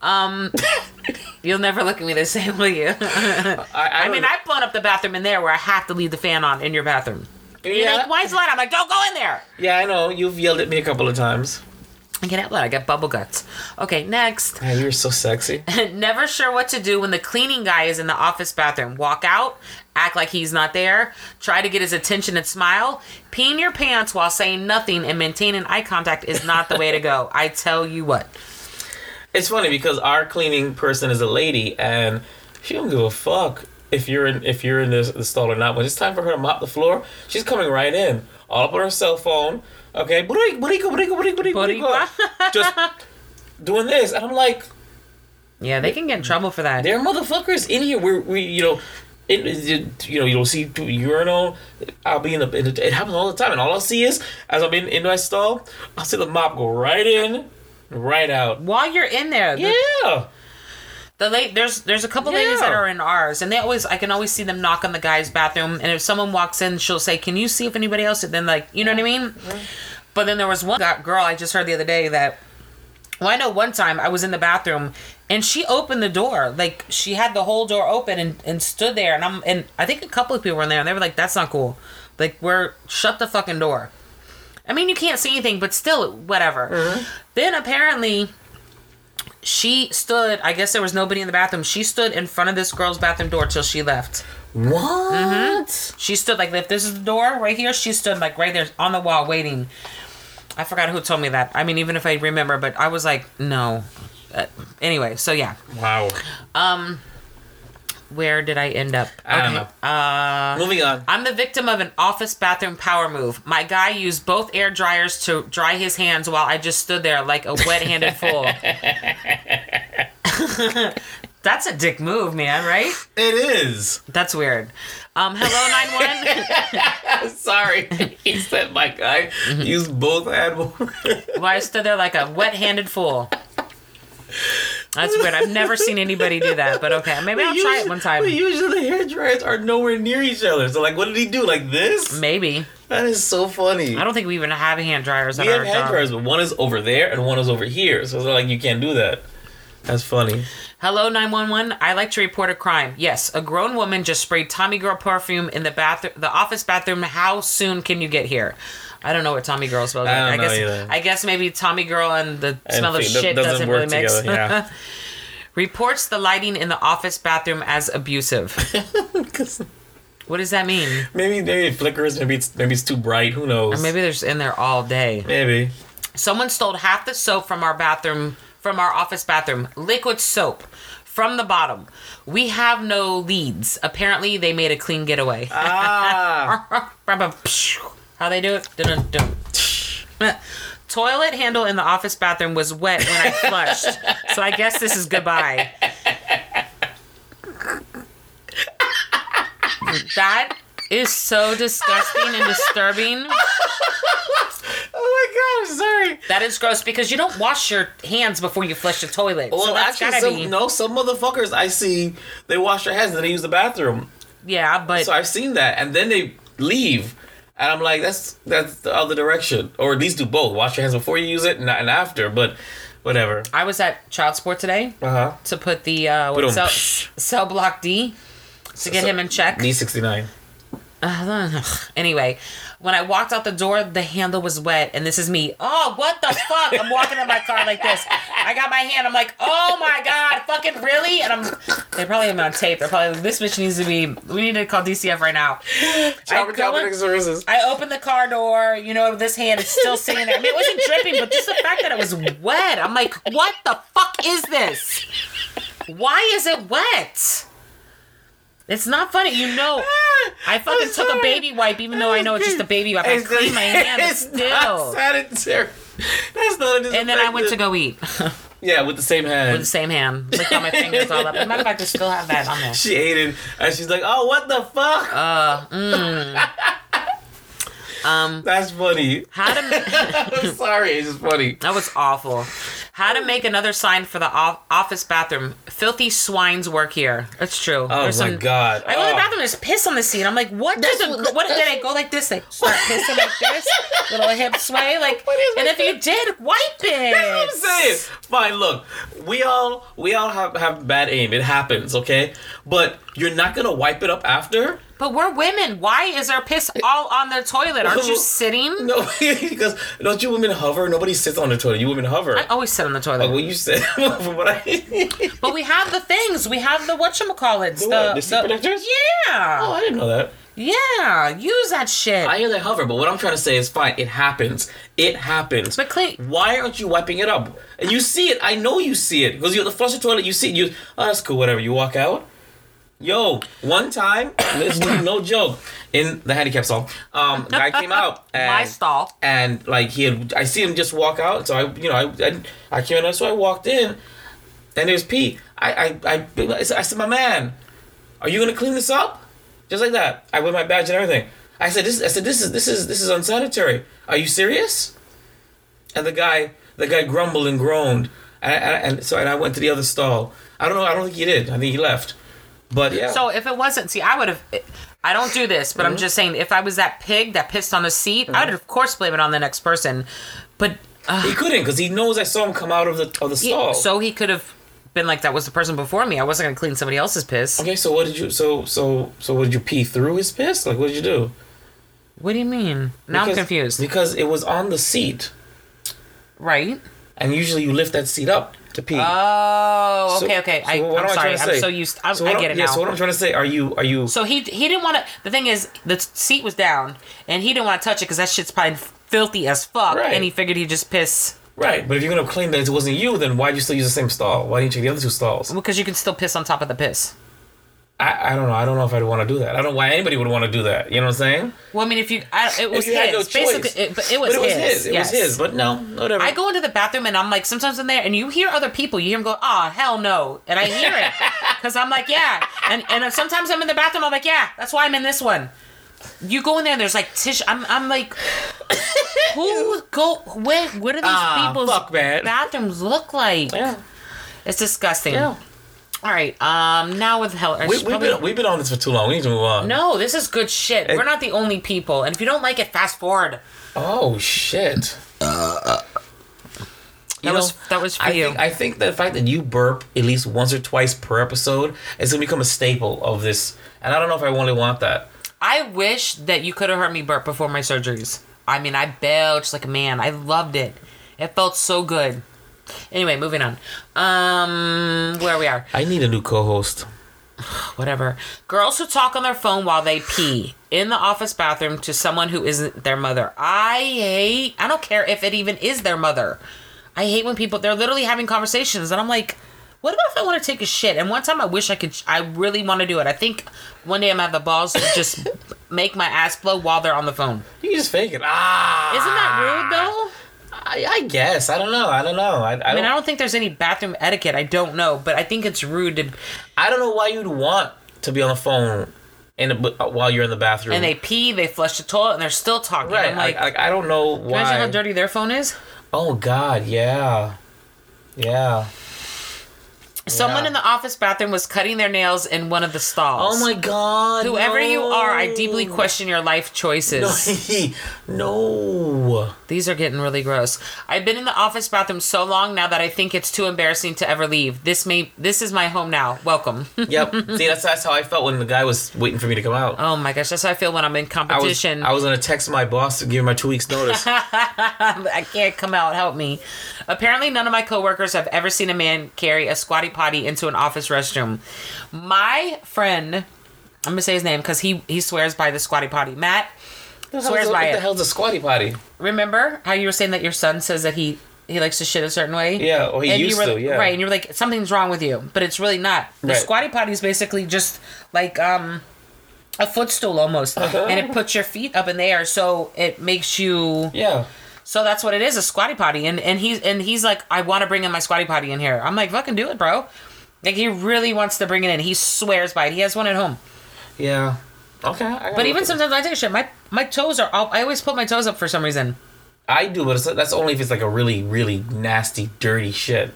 [0.01, 0.53] um,
[1.43, 2.87] you'll never look at me the same, will you?
[2.87, 5.93] I, I, I mean, I've blown up the bathroom in there where I have to
[5.93, 7.27] leave the fan on in your bathroom.
[7.63, 8.47] You're yeah, like, why is it light?
[8.49, 9.43] I'm like, don't go in there.
[9.59, 10.07] yeah, I know.
[10.07, 11.61] You've yelled at me a couple of times.
[12.21, 12.63] I get out loud.
[12.63, 13.45] I got bubble guts.
[13.77, 14.59] Okay, next.
[14.61, 15.63] Man, you're so sexy.
[15.93, 18.95] Never sure what to do when the cleaning guy is in the office bathroom.
[18.95, 19.59] Walk out,
[19.95, 23.01] act like he's not there, try to get his attention and smile.
[23.31, 26.99] Peeing your pants while saying nothing and maintaining eye contact is not the way to
[26.99, 27.29] go.
[27.33, 28.27] I tell you what.
[29.33, 32.21] It's funny because our cleaning person is a lady, and
[32.63, 35.55] she don't give a fuck if you're in if you're in the, the stall or
[35.55, 35.75] not.
[35.75, 38.73] When it's time for her to mop the floor, she's coming right in, all up
[38.73, 39.61] on her cell phone.
[39.95, 40.21] Okay,
[42.53, 42.73] just
[43.63, 44.63] doing this, and I'm like,
[45.59, 46.83] Yeah, they can get in trouble for that.
[46.83, 47.99] there are motherfuckers in here.
[47.99, 48.81] We're we you know.
[49.29, 51.57] It, it- you know, you'll see urinal.
[52.05, 52.87] I'll be in the, the.
[52.87, 55.17] It happens all the time, and all I'll see is as I'm in in my
[55.17, 57.49] stall, I'll see the mop go right in,
[57.89, 58.61] right out.
[58.61, 59.73] While you're in there, the,
[60.03, 60.27] Yeah,
[61.17, 63.97] the late there's there's a couple ladies that are in ours, and they always I
[63.97, 66.99] can always see them knock on the guy's bathroom, and if someone walks in, she'll
[66.99, 69.21] say, "Can you see if anybody else?" And then like you know what I mean.
[69.31, 69.57] Mm-hmm.
[70.13, 72.37] But then there was one that girl I just heard the other day that.
[73.19, 74.93] Well, I know one time I was in the bathroom
[75.27, 76.53] and she opened the door.
[76.55, 79.87] Like she had the whole door open and, and stood there and I'm and I
[79.87, 81.77] think a couple of people were in there and they were like, That's not cool.
[82.19, 83.89] Like we're shut the fucking door.
[84.67, 86.69] I mean you can't see anything, but still whatever.
[86.71, 87.03] Mm-hmm.
[87.33, 88.29] Then apparently
[89.41, 91.63] she stood I guess there was nobody in the bathroom.
[91.63, 94.21] She stood in front of this girl's bathroom door till she left.
[94.53, 95.93] what?
[95.97, 98.67] She stood like if this is the door right here, she stood like right there
[98.79, 99.67] on the wall waiting.
[100.57, 101.51] I forgot who told me that.
[101.53, 103.83] I mean, even if I remember, but I was like, no.
[104.33, 104.47] Uh,
[104.81, 105.55] anyway, so yeah.
[105.79, 106.09] Wow.
[108.09, 109.09] Where did I end up?
[109.25, 109.67] I don't know.
[109.87, 111.03] Uh, Moving on.
[111.07, 113.45] I'm the victim of an office bathroom power move.
[113.45, 117.23] My guy used both air dryers to dry his hands while I just stood there
[117.23, 118.45] like a wet-handed fool.
[121.43, 122.91] That's a dick move, man, right?
[123.15, 124.01] It is.
[124.09, 124.69] That's weird.
[125.15, 125.49] Um, hello,
[127.23, 127.29] 9-1.
[127.29, 127.87] Sorry.
[128.23, 130.57] he said my guy used both hand.
[131.41, 133.29] Why I stood there like a wet-handed fool.
[134.97, 135.35] That's weird.
[135.35, 137.21] I've never seen anybody do that, but okay.
[137.23, 138.23] Maybe I'll try it one time.
[138.23, 140.67] But usually the hair dryers are nowhere near each other.
[140.69, 141.45] So like, what did he do?
[141.45, 142.19] Like this?
[142.19, 142.65] Maybe.
[142.87, 143.95] That is so funny.
[143.95, 145.91] I don't think we even have hand dryers we at have hand job.
[145.91, 148.05] dryers, but one is over there and one is over here.
[148.05, 149.21] So it's like you can't do that.
[149.83, 150.43] That's funny.
[150.79, 151.77] Hello, 911.
[151.79, 152.93] I like to report a crime.
[152.97, 157.03] Yes, a grown woman just sprayed Tommy Girl perfume in the bathroom, the office bathroom.
[157.03, 158.55] How soon can you get here?
[159.03, 160.15] I don't know what Tommy Girl smells like.
[160.15, 160.87] I know guess either.
[160.89, 164.17] I guess maybe Tommy Girl and the And smell of shit doesn't doesn't, really mix.
[164.19, 164.69] together, yeah.
[165.55, 168.53] Reports the lighting in the office bathroom as abusive.
[170.27, 171.07] what does that mean?
[171.13, 172.19] maybe maybe it flickers.
[172.19, 173.33] Maybe it's maybe it's too bright.
[173.33, 173.79] Who knows?
[173.79, 175.23] Or maybe they're in there all day.
[175.27, 175.71] maybe.
[176.13, 179.67] Someone stole half the soap from our bathroom, from our office bathroom.
[179.75, 180.63] Liquid soap
[181.03, 181.87] from the bottom.
[182.25, 183.79] We have no leads.
[183.81, 185.47] Apparently, they made a clean getaway.
[185.51, 186.91] Ah.
[188.19, 188.67] How they do it?
[188.75, 189.35] Dun, dun,
[190.19, 190.35] dun.
[190.87, 193.99] Toilet handle in the office bathroom was wet when I flushed,
[194.33, 195.71] so I guess this is goodbye.
[200.15, 200.57] That
[200.89, 203.17] is so disgusting and disturbing.
[204.93, 205.71] oh my god!
[205.71, 206.19] I'm sorry.
[206.29, 209.51] That is gross because you don't wash your hands before you flush the toilet.
[209.51, 212.15] Well, so that's actually, some, be no, some motherfuckers I see
[212.47, 214.09] they wash their hands and then they use the bathroom.
[214.45, 217.15] yeah, but So I've seen that, and then they leave,
[217.59, 220.55] and I'm like, that's that's the other direction, or at least do both.
[220.55, 222.55] Wash your hands before you use it and, and after, but
[223.03, 223.43] whatever.
[223.53, 225.33] I was at Child Support today Uh huh.
[225.45, 226.51] to put the uh, what, Boom.
[226.51, 228.13] cell, cell block D
[228.75, 229.59] to get him in check.
[229.59, 230.25] D sixty nine.
[231.95, 232.37] Anyway,
[232.79, 235.55] when I walked out the door, the handle was wet, and this is me.
[235.59, 236.79] Oh, what the fuck?
[236.79, 238.05] I'm walking in my car like this.
[238.09, 239.07] I got my hand.
[239.07, 241.21] I'm like, oh my god, fucking really?
[241.21, 241.43] And I'm.
[241.95, 242.79] They probably have me on tape.
[242.79, 244.05] They're probably like, this bitch needs to be.
[244.31, 245.59] We need to call DCF right now.
[246.55, 247.43] Go in- services.
[247.47, 248.75] I opened the car door.
[248.75, 250.35] You know, this hand is still sitting there.
[250.37, 252.77] I mean, it wasn't dripping, but just the fact that it was wet.
[252.79, 255.05] I'm like, what the fuck is this?
[255.87, 257.46] Why is it wet?
[258.67, 259.33] It's not funny.
[259.33, 259.81] You know,
[260.47, 263.05] I fucking took a baby wipe, even though I know it's just a baby wipe.
[263.05, 264.49] I It's cleaned my hand, but it's still.
[264.49, 265.69] Not sanitary.
[266.35, 267.97] That's not a And then I went to go eat
[268.61, 269.51] Yeah, with the same hand.
[269.53, 270.31] with the same hand.
[270.31, 271.35] Licked all my fingers all up.
[271.35, 272.73] As a matter of fact, I still have that on there.
[272.73, 276.49] she ate it, and she's like, "Oh, what the fuck?" Uh, mm.
[278.05, 279.25] um, That's funny.
[279.29, 280.39] how to?
[280.43, 281.53] I'm sorry, it's just funny.
[281.61, 282.45] That was awful.
[282.97, 285.53] How to make another sign for the office bathroom?
[285.67, 287.27] Filthy swines work here.
[287.37, 287.85] That's true.
[287.87, 288.83] Oh my god.
[288.87, 289.15] I go to the Oh.
[289.15, 289.37] bathroom.
[289.37, 290.25] There's piss on the seat.
[290.25, 290.81] I'm like, what?
[290.81, 292.31] Does That's it, what- what did I go like this?
[292.31, 293.67] Like start pissing like this,
[294.11, 295.21] little hip sway, like.
[295.27, 297.13] What is And my if you did, wipe it.
[297.13, 297.97] That's what I'm saying.
[298.23, 298.83] Fine, look,
[299.27, 301.33] we all we all have, have bad aim.
[301.33, 302.33] It happens, okay?
[302.65, 304.79] But you're not gonna wipe it up after?
[304.99, 305.79] But we're women.
[305.79, 307.85] Why is there piss all on the toilet?
[307.85, 308.87] Aren't you sitting?
[308.87, 310.89] No, because don't you women hover?
[310.89, 311.79] Nobody sits on the toilet.
[311.79, 312.35] You women hover.
[312.35, 313.23] I always sit on the toilet.
[313.23, 313.81] Oh, like what you said.
[313.95, 314.61] from what I.
[315.41, 316.47] But we have the things.
[316.49, 317.79] We have the whatchamacallits.
[317.79, 318.15] The The, what?
[318.15, 318.85] The protectors?
[319.27, 319.59] Yeah.
[319.61, 320.31] oh, I didn't know that.
[320.55, 321.37] Yeah.
[321.37, 322.27] Use that shit.
[322.27, 323.93] I hear they hover, but what I'm trying to say is fine.
[323.97, 324.71] It happens.
[324.97, 325.75] It happens.
[325.75, 327.57] But Clay- why aren't you wiping it up?
[327.77, 328.39] And you see it.
[328.41, 330.25] I know you see it because you're the flush the toilet.
[330.25, 330.55] You see it.
[330.55, 331.37] You oh that's cool.
[331.37, 331.59] Whatever.
[331.59, 332.27] You walk out.
[332.99, 335.59] Yo, one time, is no joke,
[335.93, 339.15] in the handicap stall, um, guy came out and My stall.
[339.21, 341.47] and like he had, I see him just walk out.
[341.47, 343.95] So I, you know, I, I, I came in, so I walked in,
[344.75, 345.39] and there's Pete.
[345.57, 347.53] I, I, I, I said, I said, my man,
[348.19, 349.23] are you gonna clean this up?
[349.69, 350.27] Just like that.
[350.33, 351.29] I with my badge and everything.
[351.59, 352.01] I said, this.
[352.01, 353.83] I said, this is, this is, this is unsanitary.
[354.07, 354.95] Are you serious?
[355.95, 358.09] And the guy, the guy grumbled and groaned,
[358.41, 360.33] and, and, and so and I went to the other stall.
[360.59, 360.83] I don't know.
[360.83, 361.49] I don't think he did.
[361.49, 362.15] I think he left.
[362.71, 363.11] But yeah.
[363.11, 364.41] So if it wasn't, see, I would have.
[365.03, 365.91] I don't do this, but Mm-hmm.
[365.93, 368.53] I'm just saying, if I was that pig that pissed on the seat, I would
[368.53, 370.05] of course blame it on the next person.
[370.57, 370.77] But
[371.07, 373.35] uh, he couldn't because he knows I saw him come out of the of the
[373.37, 373.73] he- stall.
[373.73, 374.53] so he could have
[374.93, 376.19] been like, that was the person before me.
[376.19, 377.59] I wasn't gonna clean somebody else's piss.
[377.61, 380.65] Okay, so what did you so so so what did you pee through his piss?
[380.65, 381.31] Like what did you do?
[382.19, 382.91] What do you mean?
[383.07, 383.79] Now I'm confused.
[383.79, 385.31] Because it was on the seat,
[386.39, 386.81] right?
[387.19, 388.95] and usually you lift that seat up to pee.
[388.99, 390.61] Oh, So- okay, okay.
[390.63, 391.35] so I, am I'm sorry.
[391.37, 391.99] to I'm so used.
[392.03, 392.71] I'm, so I get it yeah, now.
[392.71, 394.97] so what I'm trying to say, are you are you So he he didn't want
[394.97, 395.03] to.
[395.23, 396.95] The thing is, the seat was down,
[397.27, 399.95] and he didn't want to touch it because that shit's probably filthy as fuck.
[399.97, 400.13] Right.
[400.13, 401.35] And he figured he'd just piss.
[401.55, 401.87] right?
[401.87, 403.91] But if you're gonna claim that it wasn't you, then why'd you still use the
[404.01, 404.47] same stall?
[404.47, 405.51] Why didn't you check the other two stalls?
[405.51, 407.15] Because you can still piss on top of the piss.
[407.99, 408.53] I, I don't know.
[408.53, 409.55] I don't know if I'd want to do that.
[409.55, 410.91] I don't know why anybody would want to do that.
[410.91, 411.53] You know what I'm saying?
[411.73, 413.23] Well, I mean, if you, I, it was you had no.
[413.23, 414.73] Basically, it, but it was, But it was his.
[414.73, 414.85] his.
[414.85, 415.11] It yes.
[415.11, 415.37] was his.
[415.39, 416.23] But no, whatever.
[416.23, 418.69] I go into the bathroom and I'm like, sometimes in there, and you hear other
[418.69, 418.99] people.
[418.99, 421.11] You hear them go, "Ah, hell no," and I hear it
[421.57, 422.45] because I'm like, yeah.
[422.69, 425.19] And and sometimes I'm in the bathroom, I'm like, yeah, that's why I'm in this
[425.19, 425.49] one.
[426.21, 427.43] You go in there, and there's like tissue.
[427.47, 428.13] I'm I'm like,
[429.33, 430.15] who go?
[430.35, 430.69] Where?
[430.69, 433.51] What do these Ah, people's fuck, bathrooms look like?
[433.53, 433.75] yeah.
[434.45, 435.15] It's disgusting.
[435.15, 435.35] Yeah.
[436.03, 436.39] All right.
[436.41, 436.99] Um.
[436.99, 439.09] Now with hell, we, we've, probably- been we've been on this for too long.
[439.09, 439.67] We need to move on.
[439.67, 440.87] no, this is good shit.
[440.89, 443.39] We're not the only people, and if you don't like it, fast forward.
[443.75, 444.95] Oh shit.
[447.23, 448.25] That was that was for I you.
[448.27, 451.73] think I think the fact that you burp at least once or twice per episode
[451.99, 454.79] is gonna become a staple of this, and I don't know if I really want
[454.81, 455.09] that.
[455.41, 458.21] I wish that you could have heard me burp before my surgeries.
[458.47, 459.99] I mean, I belched like a man.
[459.99, 460.75] I loved it.
[461.17, 462.21] It felt so good.
[462.91, 463.57] Anyway, moving on.
[463.95, 465.65] Um, where we are.
[465.73, 466.81] I need a new co-host.
[467.75, 468.17] Whatever.
[468.47, 472.29] Girls who talk on their phone while they pee in the office bathroom to someone
[472.29, 473.33] who isn't their mother.
[473.37, 474.55] I hate.
[474.59, 476.39] I don't care if it even is their mother.
[476.95, 479.37] I hate when people they're literally having conversations and I'm like,
[479.81, 480.97] what about if I want to take a shit?
[480.97, 481.95] And one time I wish I could.
[482.07, 483.05] I really want to do it.
[483.07, 483.47] I think
[483.83, 485.27] one day I'm gonna have the balls to just
[485.69, 487.43] make my ass blow while they're on the phone.
[487.61, 488.21] You can just fake it.
[488.23, 488.91] Ah.
[488.91, 490.16] Isn't that rude though?
[490.69, 491.49] I, I guess.
[491.49, 491.87] I don't know.
[491.87, 492.43] I don't know.
[492.43, 494.35] I, I, I don't, mean, I don't think there's any bathroom etiquette.
[494.35, 496.09] I don't know, but I think it's rude to.
[496.57, 498.91] I don't know why you'd want to be on the phone
[499.37, 500.75] in the, uh, while you're in the bathroom.
[500.75, 502.91] And they pee, they flush the toilet, and they're still talking.
[502.91, 503.11] right.
[503.11, 505.55] I'm like, I, I, don't know can you imagine how dirty their phone is?
[505.93, 506.65] oh God.
[506.65, 507.35] Yeah.
[508.15, 508.67] Yeah.
[510.07, 510.47] Someone Yeah.
[510.47, 513.35] in the office bathroom was cutting their nails in one of the stalls.
[513.35, 514.25] Oh my God.
[514.25, 517.71] Whoever you are, I deeply question your life choices.
[518.07, 519.33] no.
[519.47, 520.59] These are getting really gross.
[520.87, 523.95] I've been in the office bathroom so long now that I think it's too embarrassing
[523.95, 524.63] to ever leave.
[524.63, 526.19] This may this is my home now.
[526.23, 526.65] Welcome.
[526.87, 527.11] Yep.
[527.37, 529.53] See, that's that's how I felt when the guy was waiting for me to come
[529.53, 529.75] out.
[529.79, 531.83] oh my gosh, that's how I feel when I'm in I was competition.
[531.83, 534.03] I was gonna text my boss to give him my two weeks notice.
[534.07, 535.95] I can't come out.
[535.95, 536.39] Help me.
[536.87, 540.47] Apparently, none of my coworkers have ever seen a man carry a squatty potty into
[540.47, 541.39] an office restroom.
[541.91, 543.15] My friend,
[543.85, 546.15] I'm gonna say his name because he he swears by the squatty potty.
[546.15, 546.49] Matt
[547.09, 547.81] swears what by the it.
[547.81, 548.75] hell's a squatty potty?
[548.99, 552.03] Remember how you were saying that your son says that he he likes to shit
[552.03, 552.57] a certain way?
[552.57, 553.75] Yeah, or he and used you were, to, yeah.
[553.75, 556.07] Right, and you're like something's wrong with you, but it's really not.
[556.21, 556.37] The Right.
[556.37, 557.79] squatty potty is basically just
[558.13, 558.81] like um
[559.59, 563.39] a footstool almost, and it puts your feet up in the air, so it makes
[563.39, 563.89] you.
[563.93, 564.25] Yeah.
[564.67, 566.07] So that's what it is, a squatty potty.
[566.07, 568.59] And and he's and he's like, I want to bring in my squatty potty in
[568.59, 568.81] here.
[568.83, 569.85] I'm like, fucking do it, bro.
[570.43, 571.79] Like he really wants to bring it in.
[571.79, 572.73] He swears by it.
[572.73, 573.37] He has one at home.
[573.97, 574.35] Yeah.
[574.83, 575.31] Okay.
[575.37, 577.29] But even sometimes I take a shit, my my toes are.
[577.31, 578.97] I'll, I always put my toes up for some reason.
[579.47, 583.13] I do, but it's, that's only if it's like a really, really nasty, dirty shit.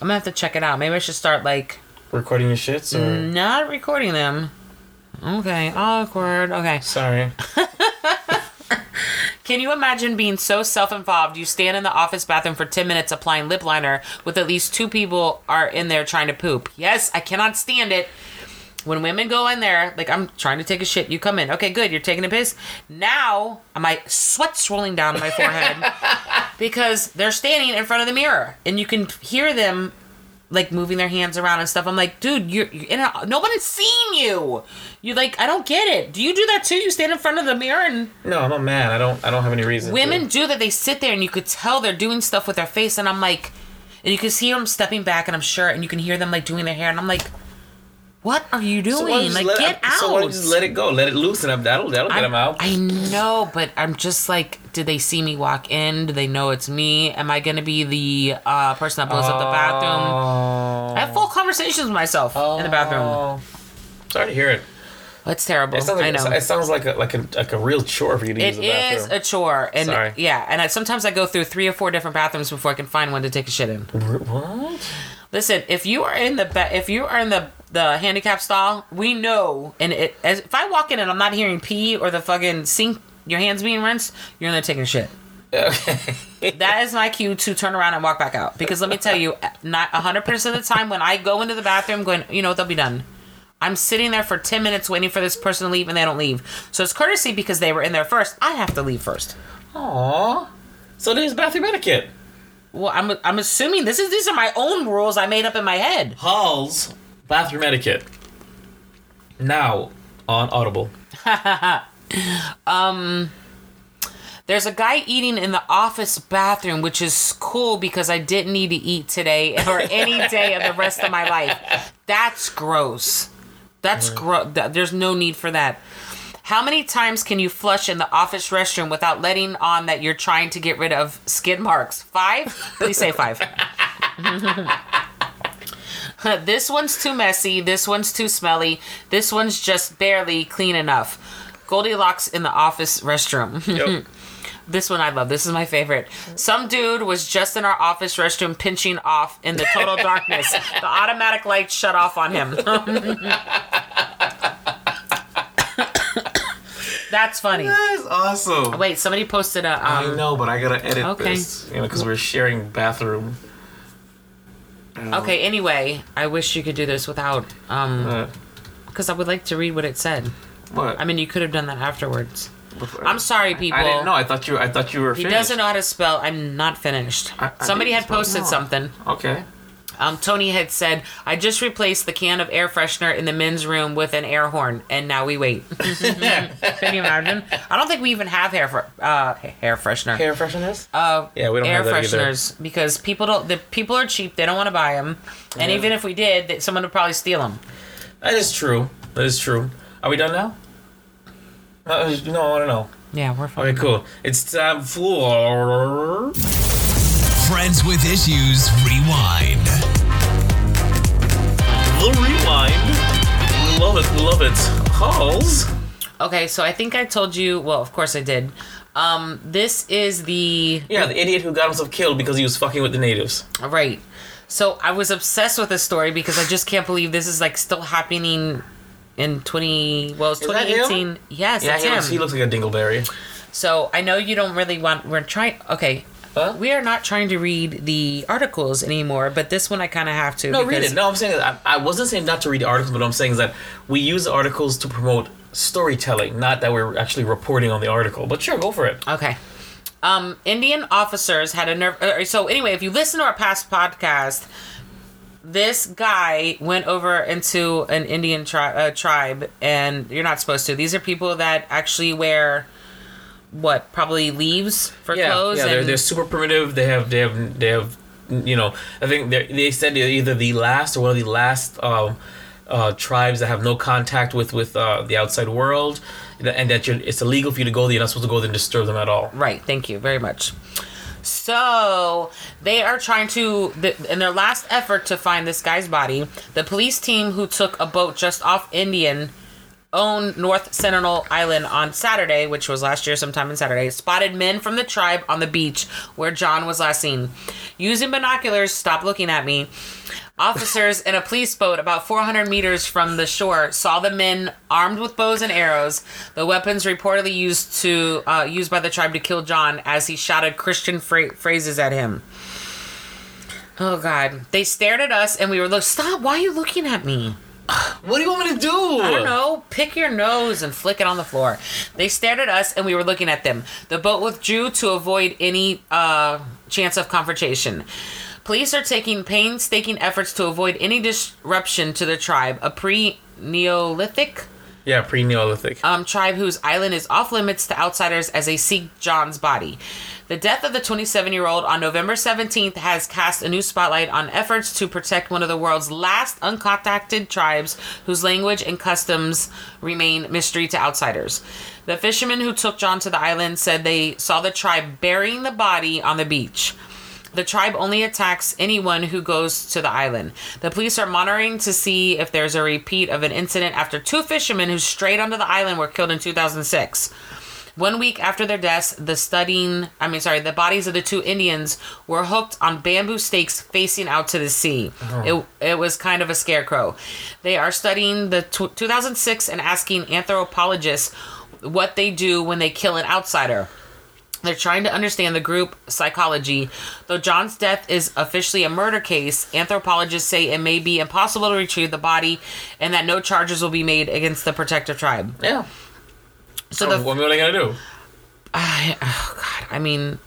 [0.00, 0.80] I'm gonna have to check it out.
[0.80, 1.78] Maybe I should start like
[2.10, 4.50] Recording your shits or not recording them.
[5.22, 6.50] Okay, awkward.
[6.50, 6.80] Okay.
[6.80, 7.30] sorry.
[9.44, 13.10] Can you imagine being so self-involved you stand in the office bathroom for 10 minutes
[13.10, 16.70] applying lip liner with at least two people are in there trying to poop?
[16.76, 18.08] Yes, I cannot stand it.
[18.84, 21.50] When women go in there, like I'm trying to take a shit, you come in.
[21.52, 22.56] Okay, good, you're taking a piss.
[22.88, 25.92] Now my sweat's rolling down my forehead
[26.58, 29.92] because they're standing in front of the mirror and you can hear them
[30.52, 31.86] like moving their hands around and stuff.
[31.86, 34.62] I'm like, dude, you're, you're in a, no one's seen you.
[35.00, 36.12] You like, I don't get it.
[36.12, 36.76] Do you do that too?
[36.76, 38.90] You stand in front of the mirror and No, I'm a man.
[38.92, 39.24] I don't.
[39.24, 39.92] I don't have any reason.
[39.92, 40.28] women To.
[40.28, 40.58] do that.
[40.58, 43.20] They sit there and you could tell they're doing stuff with their face, and I'm
[43.20, 43.50] like,
[44.04, 46.30] and you can see them stepping back, and I'm sure, and you can hear them
[46.30, 47.22] like doing their hair, and I'm like,
[48.22, 49.22] what are you So doing?
[49.24, 49.92] just like, let get it, out.
[50.00, 50.90] So why don't you just let it go?
[50.90, 51.62] Let it loosen up.
[51.64, 52.56] That'll that'll get I, them out.
[52.60, 56.06] I know, but I'm just like, did they see me walk in?
[56.06, 57.10] Do they know it's me?
[57.12, 59.90] Am I gonna be the uh, person that blows up the bathroom?
[59.90, 60.94] Oh.
[60.96, 63.02] I have full conversations with myself in the bathroom.
[63.02, 63.40] Oh.
[64.10, 64.62] Sorry to hear it.
[65.24, 65.78] It's terrible.
[65.78, 66.36] It sounds like I know.
[66.36, 68.56] it sounds like a like a like a real chore for you to It use
[68.56, 69.04] the bathroom.
[69.04, 70.12] is a chore, and Sorry.
[70.16, 72.86] yeah, and I, sometimes I go through three or four different bathrooms before I can
[72.86, 73.82] find one to take a shit in.
[73.82, 74.92] what?
[75.30, 78.86] Listen, if you are in the ba- if you are in the the handicap stall,
[78.92, 82.10] we know, and it as if I walk in and I'm not hearing pee or
[82.10, 85.08] the fucking sink, your hands being rinsed, you're in there taking shit.
[85.54, 86.16] Okay.
[86.58, 88.58] That is my cue to turn around and walk back out.
[88.58, 91.62] Because let me tell you, not 100% of the time when I go into the
[91.62, 93.04] bathroom, going, you know what, they'll be done.
[93.60, 96.18] I'm sitting there for 10 minutes waiting for this person to leave and they don't
[96.18, 96.42] leave.
[96.72, 98.36] So it's courtesy because they were in there first.
[98.42, 99.36] I have to leave first.
[99.74, 100.48] Aww.
[100.98, 102.08] So there's bathroom etiquette.
[102.72, 105.64] Well, I'm, I'm assuming this is these are my own rules I made up in
[105.64, 106.14] my head.
[106.14, 106.94] Hall's
[107.32, 108.04] bathroom etiquette.
[109.40, 109.90] Now
[110.28, 110.90] on Audible.
[112.66, 113.30] um
[114.46, 118.68] There's a guy eating in the office bathroom, which is cool because I didn't need
[118.68, 121.58] to eat today or any day of the rest of my life.
[122.04, 123.30] That's gross.
[123.80, 124.52] That's gross.
[124.54, 125.80] th- There's no need for that.
[126.42, 130.12] How many times can you flush in the office restroom without letting on that you're
[130.12, 132.02] trying to get rid of skid marks?
[132.02, 132.48] Five?
[132.76, 133.40] Please say five.
[136.44, 137.60] this one's too messy.
[137.60, 138.80] This one's too smelly.
[139.10, 141.18] This one's just barely clean enough.
[141.66, 143.62] Goldilocks in the office restroom.
[143.76, 144.06] Yep.
[144.68, 145.28] This one I love.
[145.28, 146.06] This is my favorite.
[146.36, 150.52] Some dude was just in our office restroom pinching off in the total darkness.
[150.52, 152.54] The automatic light shut off on him.
[157.10, 157.64] That's funny.
[157.64, 158.78] That's awesome.
[158.78, 159.68] Wait, somebody posted a.
[159.70, 161.24] I Um, know, but I gotta edit Okay.
[161.34, 163.36] this, you know, because we're sharing bathroom.
[164.98, 167.44] Okay, anyway, I wish you could do this without.
[167.70, 168.28] um
[168.86, 170.28] Because I would like to read what it said.
[170.72, 171.00] what?
[171.00, 172.50] I mean, you could have done that afterwards.
[173.04, 173.78] I'm sorry, people.
[173.78, 174.14] I didn't know.
[174.14, 174.56] I thought you.
[174.58, 175.14] I thought you were.
[175.14, 175.36] He finished.
[175.38, 176.18] doesn't know how to spell.
[176.22, 177.32] I'm not finished.
[177.38, 178.50] I- I Somebody didn't had spell posted wrong.
[178.50, 178.84] something.
[179.06, 179.44] Okay.
[179.98, 183.66] Um, Tony had said, "I just replaced the can of air freshener in the men's
[183.66, 187.44] room with an air horn, and now we wait." Can you imagine?
[187.70, 190.16] I don't think we even have hair for uh, hair freshener.
[190.16, 190.88] Hair fresheners.
[190.94, 192.18] uh, Yeah, we don't air have that either.
[192.18, 193.48] fresheners because people don't.
[193.48, 194.36] The people are cheap.
[194.36, 195.18] They don't want to buy them,
[195.58, 195.76] and Yeah.
[195.78, 197.58] even if we did, that someone would probably steal them.
[198.20, 198.90] That is true.
[199.14, 199.70] That is true.
[200.02, 200.56] Are we done now?
[201.86, 202.88] Uh, no, I want to know.
[203.12, 203.66] Yeah, we're fine.
[203.68, 204.04] Okay, cool.
[204.24, 206.32] It's time for.
[207.48, 209.68] Friends with Issues Rewind.
[212.02, 212.74] The rewind.
[213.70, 214.10] We love it.
[214.10, 214.58] We love it.
[214.90, 215.66] Halls.
[216.20, 217.60] Okay, so I think I told you.
[217.60, 218.50] Well, of course I did.
[218.96, 222.82] Um, this is the Yeah, the idiot who got himself killed because he was fucking
[222.82, 223.44] with the natives.
[223.60, 224.00] Right.
[224.48, 227.56] So I was obsessed with this story because I just can't believe this is like
[227.56, 228.64] still happening
[229.16, 230.48] in 20 well it's him?
[230.48, 233.06] 2018 yes Yeah, that's he him looks, he looks like a dingleberry.
[233.52, 236.54] so i know you don't really want we're trying okay Huh?
[236.58, 240.14] we are not trying to read the articles anymore but this one i kind of
[240.14, 240.94] have to No, read it.
[240.94, 243.12] No, I'm saying that I, I wasn't saying not to read the articles, but I'm
[243.12, 243.54] saying is that
[243.88, 248.26] we use the articles to promote storytelling, not that we're actually reporting on the article.
[248.26, 249.06] But sure, go for it.
[249.06, 249.36] Okay.
[250.02, 252.00] Um, Indian officers had a nerve.
[252.02, 254.46] Uh, so anyway, if you listen to our past podcast,
[255.44, 260.74] this guy went over into an Indian tri- uh, tribe, and you're not supposed to.
[260.74, 262.66] These are people that actually wear
[263.52, 265.58] what probably leaves for yeah, clothes.
[265.58, 266.74] yeah, they're, they're super primitive.
[266.74, 267.96] They have, they have, they have,
[268.28, 271.30] you know, I think they they said they're either the last or one of the
[271.30, 272.16] last um,
[272.66, 276.00] uh, tribes that have no contact with with uh, the outside world,
[276.40, 277.92] and that you're, it's illegal for you to go there.
[277.92, 279.30] You're not supposed to go there and disturb them at all.
[279.34, 279.62] Right.
[279.62, 280.52] Thank you very much.
[281.22, 282.30] So
[282.62, 283.72] they are trying to,
[284.10, 287.86] in their last effort to find this guy's body, the police team who took a
[287.86, 289.30] boat just off Indian
[289.92, 294.58] owned North Sentinel Island on Saturday, which was last year sometime on Saturday, spotted men
[294.60, 295.84] from the tribe on the beach
[296.16, 297.30] where John was last seen.
[297.78, 299.68] Using binoculars, stop looking at me.
[300.38, 304.98] Officers in a police boat about 400 meters from the shore saw the men armed
[304.98, 306.02] with bows and arrows,
[306.34, 310.16] the weapons reportedly used to uh, used by the tribe to kill John as he
[310.16, 312.22] shouted Christian phra- phrases at him.
[313.78, 314.46] Oh God!
[314.50, 316.22] They stared at us, and we were like, "Stop!
[316.22, 317.36] Why are you looking at me?"
[318.04, 318.70] What do you want me to do?
[319.00, 319.62] I don't know.
[319.70, 321.58] Pick your nose and flick it on the floor.
[321.94, 323.62] They stared at us, and we were looking at them.
[323.90, 327.84] The boat withdrew to avoid any uh, chance of confrontation.
[328.42, 334.46] Police are taking painstaking efforts to avoid any disruption to the tribe, a pre-Neolithic
[334.84, 335.84] Yeah, pre-Neolithic.
[335.84, 339.78] um, tribe whose island is off limits to outsiders as they seek John's body.
[340.32, 344.08] The death of the 27 year old on November 17th has cast a new spotlight
[344.08, 347.76] on efforts to protect one of the world's last uncontacted tribes
[348.06, 349.50] whose language and customs
[349.82, 351.42] remain mystery to outsiders.
[351.84, 355.50] The fishermen who took John to the island said they saw the tribe burying the
[355.50, 356.74] body on the beach.
[357.34, 360.32] The tribe only attacks anyone who goes to the island.
[360.60, 364.22] The police are monitoring to see if there's a repeat of an incident after two
[364.22, 367.12] fishermen who strayed onto the island were killed in 2006.
[367.74, 371.22] One week after their deaths, the studying, I mean, sorry, the bodies of the two
[371.22, 374.92] Indians were hooked on bamboo stakes facing out to the sea.
[375.02, 375.46] Oh.
[375.60, 376.96] It, it was kind of a scarecrow.
[377.42, 381.14] They are studying the tw 2006 and asking anthropologists
[381.62, 383.68] what they do when they kill an outsider.
[384.42, 386.68] They're trying to understand the group psychology.
[387.06, 391.54] Though John's death is officially a murder case, anthropologists say it may be impossible to
[391.54, 392.40] retrieve the body
[392.80, 395.36] and that no charges will be made against the protective tribe.
[395.42, 395.64] Yeah.
[396.72, 397.74] So So the what are they gonna do?
[398.54, 400.18] I, oh god, I mean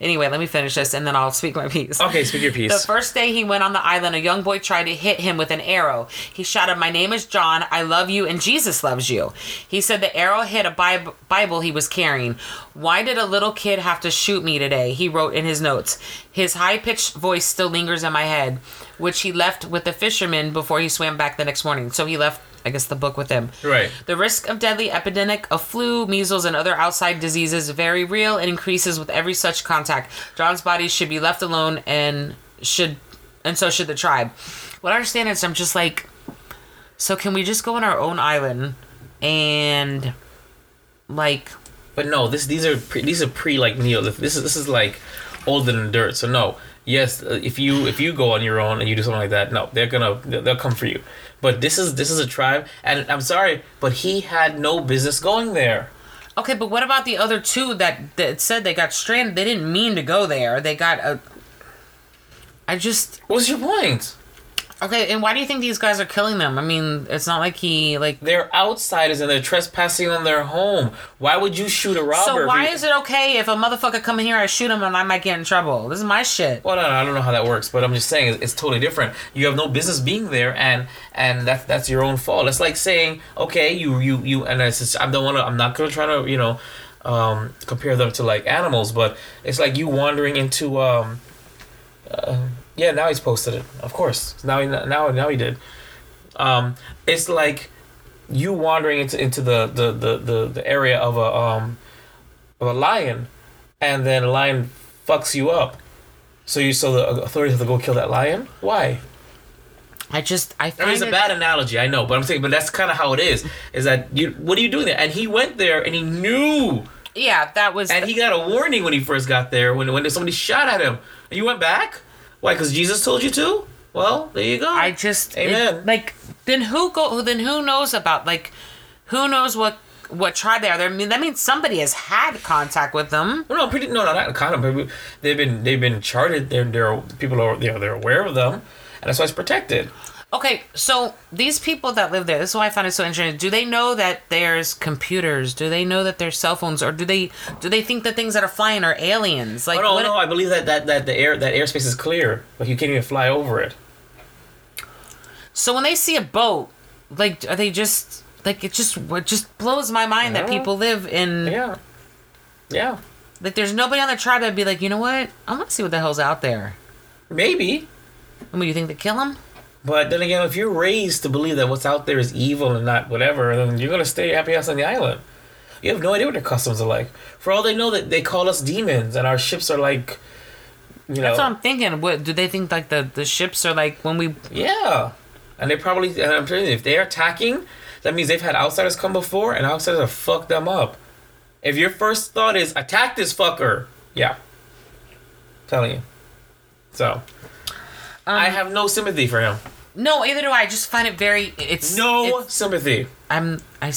[0.00, 2.00] anyway, let me finish this and then I'll speak my piece.
[2.00, 2.72] Okay, speak your piece.
[2.80, 5.36] The first day he went on the island, a young boy tried to hit him
[5.36, 6.08] with an arrow.
[6.32, 7.64] He shouted, My name is John.
[7.70, 9.32] I love you, and Jesus loves you.
[9.66, 12.36] He said the arrow hit a Bib- Bible he was carrying.
[12.74, 14.92] Why did a little kid have to shoot me today?
[14.92, 15.98] He wrote in his notes.
[16.30, 18.58] His high pitched voice still lingers in my head,
[18.98, 21.90] which he left with the fisherman before he swam back the next morning.
[21.90, 23.50] So he left I guess the book with him.
[23.62, 23.90] Right.
[24.06, 28.48] The risk of deadly epidemic of flu, measles, and other outside diseases very real and
[28.48, 30.10] increases with every such contact.
[30.36, 32.96] John's body should be left alone and should
[33.44, 34.30] and so should the tribe.
[34.80, 36.08] What I understand is I'm just like
[36.96, 38.74] so can we just go on our own island
[39.20, 40.14] and
[41.08, 41.50] like
[41.94, 44.20] But no, this these are pre, these are pre like Neolithic.
[44.20, 45.00] This is this is like
[45.46, 46.16] older than dirt.
[46.16, 49.02] So no, yes, uh, if you if you go on your own and you do
[49.02, 51.02] something like that, no, they're gonna they'll they'll come for you.
[51.44, 55.20] But this is this is a tribe, and I'm sorry, but he had no business
[55.20, 55.90] going there.
[56.38, 59.36] Okay, but what about the other two that, that said they got stranded?
[59.36, 60.58] They didn't mean to go there.
[60.62, 61.20] They got a.
[62.66, 64.16] I just What's your point?
[64.84, 66.58] Okay, and why do you think these guys are killing them?
[66.58, 68.20] I mean, it's not like he like.
[68.20, 70.92] They're outsiders and they're trespassing on their home.
[71.18, 72.24] Why would you shoot a robber?
[72.24, 74.96] So why is it okay if a motherfucker come in here, I shoot him, and
[74.96, 75.88] I might get in trouble?
[75.88, 76.64] This is my shit.
[76.64, 78.54] Well, no, no, I don't know how that works, but I'm just saying it's, it's
[78.54, 79.14] totally different.
[79.34, 82.48] You have no business being there, and and that's that's your own fault.
[82.48, 85.44] It's like saying, okay, you you you, and it's just, I don't want to.
[85.44, 86.60] I'm not gonna try to you know
[87.04, 90.80] um, compare them to like animals, but it's like you wandering into.
[90.80, 91.20] Um,
[92.10, 93.64] uh, yeah, now he's posted it.
[93.80, 95.56] Of course, now he now now he did.
[96.36, 96.74] Um,
[97.06, 97.70] it's like
[98.28, 101.78] you wandering into into the the, the, the, the area of a um
[102.60, 103.28] of a lion,
[103.80, 104.70] and then a lion
[105.06, 105.76] fucks you up.
[106.46, 108.48] So you so the authorities have to go kill that lion?
[108.60, 109.00] Why?
[110.10, 112.42] I just I I find mean, it's a bad analogy, I know, but I'm saying,
[112.42, 113.44] but that's kind of how it is.
[113.72, 114.30] Is that you?
[114.32, 114.98] What are you doing there?
[114.98, 117.90] And he went there, and he knew, Yeah, that was.
[117.90, 120.80] and he got a warning when he first got there, when when somebody shot at
[120.80, 120.98] him,
[121.30, 122.00] and you went back.
[122.44, 122.52] Why?
[122.52, 123.64] Because Jesus told you to.
[123.94, 124.68] Well, there you go.
[124.68, 125.86] I just it- Amen.
[125.86, 126.12] like
[126.44, 128.52] then who go then who knows about like
[129.06, 129.78] who knows what
[130.10, 130.76] what tribe they are?
[130.76, 133.46] There I mean that means somebody has had contact with them.
[133.48, 134.60] Well, no, pretty no, no, not kind of.
[134.60, 134.88] but
[135.22, 136.50] They've been they've been charted.
[136.50, 138.52] They're they're people are they're they're aware of them,
[139.00, 139.88] and that's why it's protected.
[140.34, 143.36] Okay, so these people that live there, this is why I find it so interesting.
[143.36, 145.54] Do they know that there's computers?
[145.54, 147.30] Do they know that there's cell phones, or do they
[147.60, 149.68] do they think the things that are flying are aliens?
[149.68, 150.02] Like Oh no, what?
[150.02, 152.90] no, I believe that, that that the air that airspace is clear, like you can't
[152.90, 153.76] even fly over it.
[155.52, 156.68] So when they see a boat,
[157.16, 161.06] like are they just like it just it just blows my mind that people live
[161.06, 161.76] in Yeah,
[162.70, 162.98] yeah,
[163.40, 165.74] like there's nobody on the tribe that'd be like you know what I want to
[165.74, 166.74] see what the hell's out there.
[167.30, 167.86] maybe.
[168.52, 169.36] I mean, you think they kill him?
[169.84, 172.86] But then again, if you're raised to believe that what's out there is evil and
[172.86, 175.20] not whatever, then you're gonna stay happy ass on the island.
[175.82, 177.14] You have no idea what their customs are like.
[177.38, 180.18] For all they know, that they call us demons, and our ships are like,
[181.08, 182.00] you know, That's what I'm thinking.
[182.00, 182.72] What do they think?
[182.72, 185.12] Like the the ships are like when we yeah.
[185.58, 187.64] And they probably, and I'm telling you, if they're attacking,
[188.02, 190.96] that means they've had outsiders come before, and outsiders have fucked them up.
[191.62, 194.36] If your first thought is attack this fucker, yeah,
[195.66, 196.02] telling you.
[196.92, 197.22] So,
[198.26, 199.56] I um, have no sympathy for him.
[199.94, 200.60] No either do I.
[200.62, 203.06] I just find it very it's No it's- sympathy.
[203.30, 203.92] I'm I.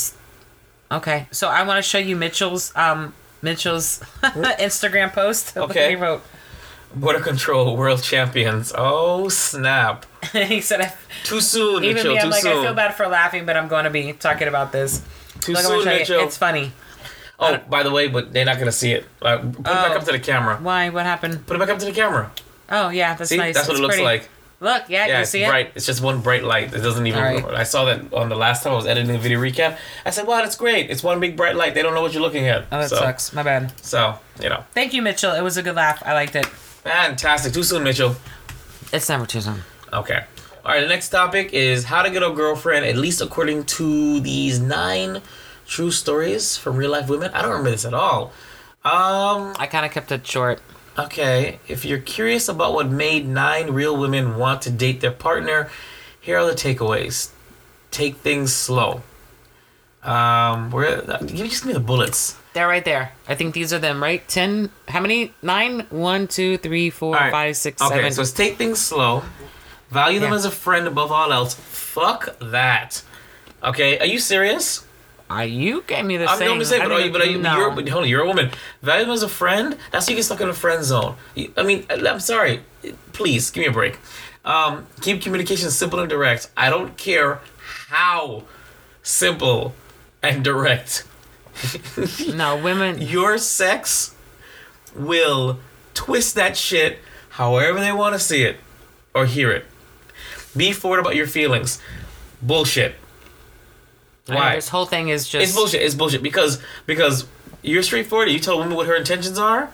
[0.91, 5.57] Okay, so I want to show you Mitchell's um Mitchell's Instagram post.
[5.57, 5.89] Okay.
[5.89, 6.21] he wrote.
[6.95, 8.71] Border control world champions.
[8.75, 10.05] Oh snap!
[10.31, 10.93] he said, I,
[11.25, 12.13] Too soon, even Mitchell.
[12.13, 12.57] me, I'm like, soon.
[12.59, 15.01] I feel bad for laughing, but I'm going to be talking about this.
[15.41, 15.85] Too Look, soon, you.
[15.85, 16.21] Mitchell.
[16.21, 16.71] It's funny.
[17.39, 19.05] oh, by the way, but they're not gonna see it.
[19.21, 19.95] Uh, put it back Oh.
[19.97, 20.57] up to the camera.
[20.61, 20.89] Why?
[20.89, 21.45] What happened?
[21.45, 22.31] Put it back up to the camera.
[22.69, 23.53] Oh yeah, that's See, nice.
[23.55, 24.05] that's what It's it looks pretty.
[24.05, 24.29] like.
[24.59, 25.47] Look, yeah, Yeah, you it's see it.
[25.49, 25.71] bright.
[25.75, 26.73] It's just one bright light.
[26.73, 27.21] It doesn't even.
[27.21, 27.43] Right.
[27.53, 29.77] I saw that on the last time I was editing the video recap.
[30.03, 30.89] I said, "Wow, that's great.
[30.89, 31.75] It's one big bright light.
[31.75, 33.33] They don't know what you're looking at." Oh, that so, sucks.
[33.33, 33.71] My bad.
[33.85, 35.33] So you know, Thank you, Mitchell.
[35.33, 36.01] It was a good laugh.
[36.05, 36.45] I liked it.
[36.47, 37.53] fantastic.
[37.53, 38.15] Too soon, Mitchell.
[38.91, 39.61] It's never too soon.
[39.93, 40.23] Okay.
[40.65, 40.81] All right.
[40.81, 45.21] The next topic is how to get a girlfriend, at least according to these nine
[45.67, 47.29] true stories from real life women.
[47.33, 48.31] I don't remember this at all.
[48.83, 49.53] Um.
[49.59, 50.61] I kind of kept it short.
[50.97, 51.59] Okay.
[51.67, 55.69] If you're curious about what made nine real women want to date their partner,
[56.19, 57.29] here are the takeaways.
[57.91, 59.01] Take things slow.
[60.03, 60.71] Um.
[60.71, 61.01] Where?
[61.01, 62.35] Give me just give me the bullets.
[62.53, 63.11] They're right there.
[63.27, 64.25] I think these are them, right?
[64.27, 64.69] Ten.
[64.87, 65.33] How many?
[65.41, 65.81] Nine.
[65.89, 67.31] One, two, three, four, right.
[67.31, 67.95] five, six, Okay.
[67.95, 68.11] seven.
[68.13, 69.23] So it's take things slow.
[69.89, 70.37] Value them Yeah.
[70.37, 71.55] as a friend above all else.
[71.55, 73.01] Fuck that.
[73.63, 73.99] Okay.
[73.99, 74.83] Are you serious?
[75.29, 76.51] Ah, you gave me the I'm, same.
[76.51, 77.57] I'm saying, I but, are you, but, are you, know.
[77.57, 78.49] you're, but hold on, you're a woman.
[78.81, 79.77] Value them as a friend.
[79.91, 81.15] That's how you get stuck in a friend zone.
[81.57, 82.61] I mean, I'm sorry.
[83.11, 83.99] Please give me a break.
[84.45, 86.49] Um, keep communication simple and direct.
[86.55, 87.41] I don't care
[87.89, 88.43] how
[89.03, 89.75] simple
[90.23, 91.05] and direct.
[92.33, 93.01] no, women.
[93.01, 94.15] Your sex
[94.95, 95.59] will
[95.93, 96.99] twist that shit
[97.31, 98.57] however they want to see it
[99.13, 99.65] or hear it.
[100.55, 101.79] Be forward about your feelings.
[102.41, 102.95] Bullshit.
[104.35, 104.55] Why?
[104.55, 105.43] this whole thing is just.
[105.43, 105.81] It's bullshit.
[105.81, 107.25] It's bullshit because because
[107.61, 108.29] you're straightforward.
[108.29, 109.71] You tell a woman what her intentions are.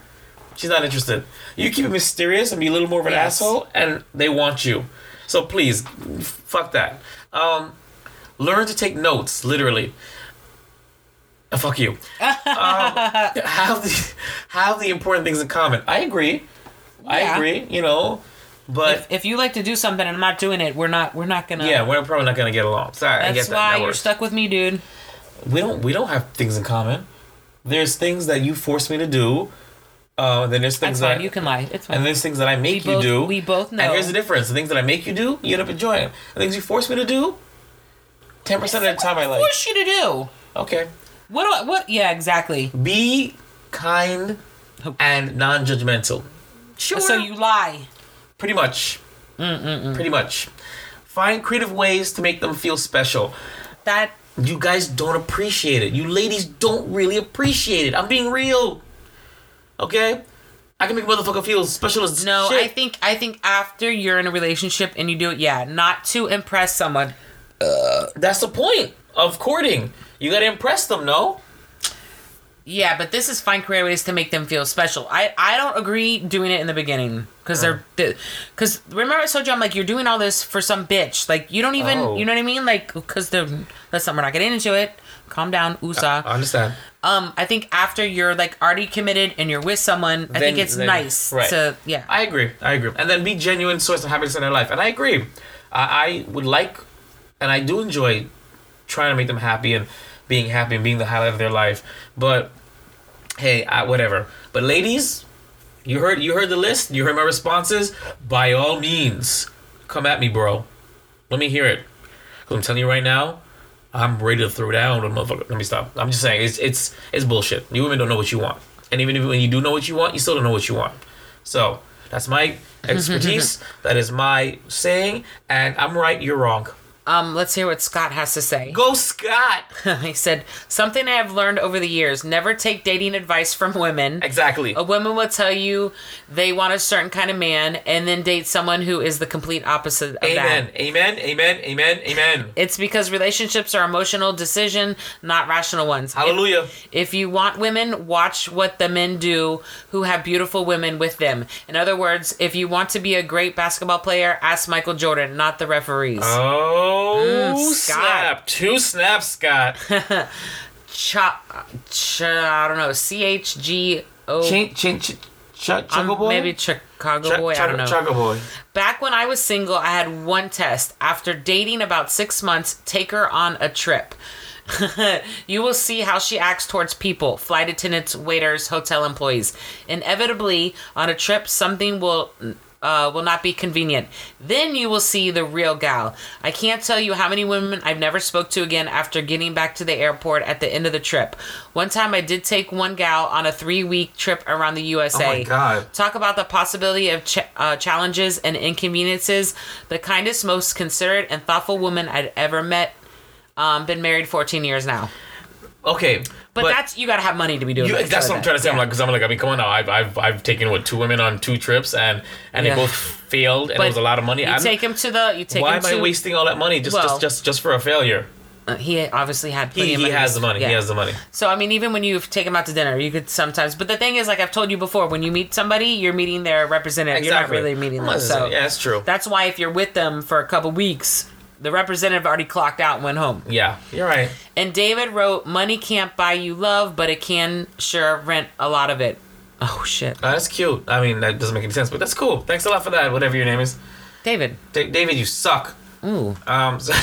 [0.55, 1.23] She's not interested.
[1.55, 3.41] You keep it mysterious and be a little more of an Yes.
[3.41, 4.85] asshole, and they want you.
[5.27, 6.99] So please, f- fuck that.
[7.31, 7.73] Um,
[8.37, 9.43] learn to take notes.
[9.43, 9.93] Literally.
[11.51, 11.91] Uh, fuck you.
[12.19, 14.13] um, have the
[14.49, 15.81] have the important things in common.
[15.87, 16.43] I agree.
[17.05, 17.65] I agree.
[17.69, 18.21] You know,
[18.69, 21.13] but If, if you like to do something and I'm not doing it, we're not
[21.15, 21.65] we're not gonna.
[21.67, 22.93] yeah, we're probably not gonna get along.
[22.93, 23.55] Sorry, I That's get that.
[23.55, 23.99] why that you're works.
[23.99, 24.81] stuck with me, dude.
[25.49, 27.05] we don't we don't have things in common.
[27.65, 29.51] There's things that you force me to do.
[30.17, 31.17] Uh, then there's things That's fine.
[31.19, 31.67] that You can lie.
[31.71, 31.97] It's fine.
[31.97, 33.23] and there's things that I make We you both- do.
[33.25, 33.83] we both know.
[33.83, 36.09] And here's the difference: the things that I make you do, you end up enjoying.
[36.35, 37.35] The things you force me to do,
[38.45, 39.41] ten percent of the time I like.
[39.41, 40.29] Push you to do.
[40.55, 40.87] Okay,
[41.29, 41.45] What?
[41.45, 41.89] Do I, what?
[41.89, 42.69] Yeah, exactly.
[42.83, 43.35] be
[43.71, 44.37] kind
[44.99, 46.21] and non-judgmental.
[46.77, 46.99] Sure.
[46.99, 47.87] So you lie.
[48.43, 48.99] Pretty much.
[49.37, 50.49] Pretty much.
[51.05, 53.33] Find creative ways to make them feel special.
[53.85, 55.93] That You guys don't appreciate it.
[55.93, 57.95] You ladies don't really appreciate it.
[57.95, 58.81] I'm being real.
[59.79, 60.23] Okay?
[60.77, 62.49] I can make a motherfucker feel special as no.
[62.49, 62.65] shit.
[62.65, 66.03] I think I think after you're in a relationship and you do it, yeah, not
[66.05, 67.13] to impress someone.
[67.61, 69.93] Uh, that's the point of courting.
[70.19, 71.39] You gotta impress them, no?
[72.65, 75.05] Yeah, but this is find creative ways to make them feel special.
[75.11, 79.45] I I don't agree doing it in the beginning because they're because remember I told
[79.47, 82.17] you I'm like you're doing all this for some bitch like you don't even Oh.
[82.17, 83.47] you know what I mean like because they're
[83.91, 84.93] let's not we're not getting into it.
[85.29, 86.07] Calm down, USA.
[86.07, 86.75] I understand.
[87.01, 90.75] Um, I think after you're like already committed and you're with someone, I think it's
[90.75, 91.49] then- nice right.
[91.49, 92.03] to yeah.
[92.07, 92.51] I agree.
[92.61, 92.91] I agree.
[92.95, 94.69] And then be genuine source of happiness in their life.
[94.71, 95.25] And I agree.
[95.71, 96.77] I, I would like,
[97.41, 98.27] and I do enjoy
[98.87, 99.87] trying to make them happy and
[100.27, 101.83] being happy and being the highlight of their life.
[102.17, 102.51] But
[103.37, 104.27] hey, I, whatever.
[104.51, 105.25] But ladies,
[105.85, 106.91] you heard you heard the list.
[106.91, 107.93] You heard my responses.
[108.27, 109.49] By all means,
[109.87, 110.65] come at me, bro.
[111.29, 111.85] Let me hear it.
[112.45, 113.41] Cause I'm telling you right now,
[113.93, 115.49] I'm ready to throw down motherfucker.
[115.49, 115.91] Let me stop.
[115.97, 117.65] I'm just saying it's it's it's bullshit.
[117.71, 118.59] You women don't know what you want,
[118.91, 120.67] and even if when you do know what you want, you still don't know what
[120.69, 120.93] you want.
[121.43, 123.59] So that's my expertise.
[123.81, 126.21] that is my saying, and I'm right.
[126.21, 126.67] You're wrong.
[127.05, 128.71] Um, let's hear what Scott has to say.
[128.71, 129.63] Go Scott.
[130.01, 134.23] he said something I have learned over the years: never take dating advice from women.
[134.23, 134.73] Exactly.
[134.73, 135.91] A woman will tell you
[136.31, 139.67] they want a certain kind of man, and then date someone who is the complete
[139.67, 140.65] opposite of Amen.
[140.65, 140.81] that.
[140.81, 141.19] Amen.
[141.19, 141.59] Amen.
[141.59, 141.59] Amen.
[141.63, 141.99] Amen.
[142.05, 142.45] Amen.
[142.55, 146.13] It's because relationships are emotional decision, not rational ones.
[146.13, 146.61] Hallelujah.
[146.61, 151.17] If, if you want women, watch what the men do who have beautiful women with
[151.17, 151.47] them.
[151.67, 155.35] In other words, if you want to be a great basketball player, ask Michael Jordan,
[155.35, 156.19] not the referees.
[156.23, 158.47] Oh Mm, snap!
[158.47, 159.75] Two snaps, Scott.
[160.87, 161.41] Cha,
[161.89, 164.47] cha, I don't know, C H G O.
[164.47, 165.15] Chain, chain, ch-
[165.55, 166.29] ch- Um, Chugga boy.
[166.29, 167.53] Maybe Chicago Ch- boy.
[167.53, 167.85] I don't know.
[167.85, 168.39] Chugga boy.
[168.75, 170.93] Back when I was single, I had one test.
[171.01, 174.13] After dating about six months, take her on a trip.
[175.47, 179.57] you will see how she acts towards people flight attendants, waiters, hotel employees.
[179.87, 182.31] Inevitably, on a trip, something will.
[182.83, 184.09] Uh, will not be convenient.
[184.41, 186.17] Then you will see the real gal.
[186.43, 189.75] I can't tell you how many women I've never spoke to again after getting back
[189.75, 191.37] to the airport at the end of the trip.
[191.71, 195.25] One time I did take one gal on a three week trip around the USA.
[195.25, 195.93] Oh my God.
[195.93, 199.55] Talk about the possibility of ch- uh, challenges and inconveniences.
[199.87, 202.95] The kindest, most considerate, and thoughtful woman I'd ever met.
[203.55, 205.09] Um, been married 14 years now.
[205.85, 206.23] Okay,
[206.53, 207.89] But, that's you gotta have money to be doing.
[207.89, 208.69] You, that, that's what I'm trying to say.
[208.69, 209.67] I'm like, because I'm like, I mean, come on now.
[209.67, 212.23] I've, I've, I've taken what two women on two trips, and
[212.53, 212.75] and Yeah.
[212.75, 214.43] they both failed, and But it was a lot of money.
[214.45, 215.33] You take him to the.
[215.37, 215.97] You take why him am to.
[215.97, 218.27] I wasting all that money just, Well- just, just, just for a failure?
[218.67, 220.61] uh, he obviously had He, he has the money.
[220.61, 220.69] Yeah.
[220.69, 221.13] He has the money.
[221.31, 223.75] So I mean, even when you take them out to dinner, you could sometimes.
[223.75, 226.43] But the thing is, like I've told you before, when you meet somebody, you're meeting
[226.43, 227.23] their representative.
[227.23, 227.57] Exactly.
[227.57, 228.19] You're not really meeting them.
[228.19, 229.01] So yeah, that's true.
[229.05, 231.29] That's why if you're with them for a couple weeks,
[231.63, 233.41] the representative already clocked out and went home.
[233.49, 234.29] Yeah, you're right.
[234.55, 238.89] And David wrote, "Money can't buy you love, but it can sure rent a lot
[238.91, 239.17] of it."
[239.61, 240.83] Oh shit, Uh, that's cute.
[240.87, 242.41] I mean, that doesn't make any sense, but that's cool.
[242.41, 243.11] Thanks a lot for that.
[243.13, 243.77] Whatever your name is,
[244.23, 244.57] David.
[244.73, 245.15] Da- David.
[245.15, 245.75] You suck.
[246.05, 246.97] Ooh, Um, sorry.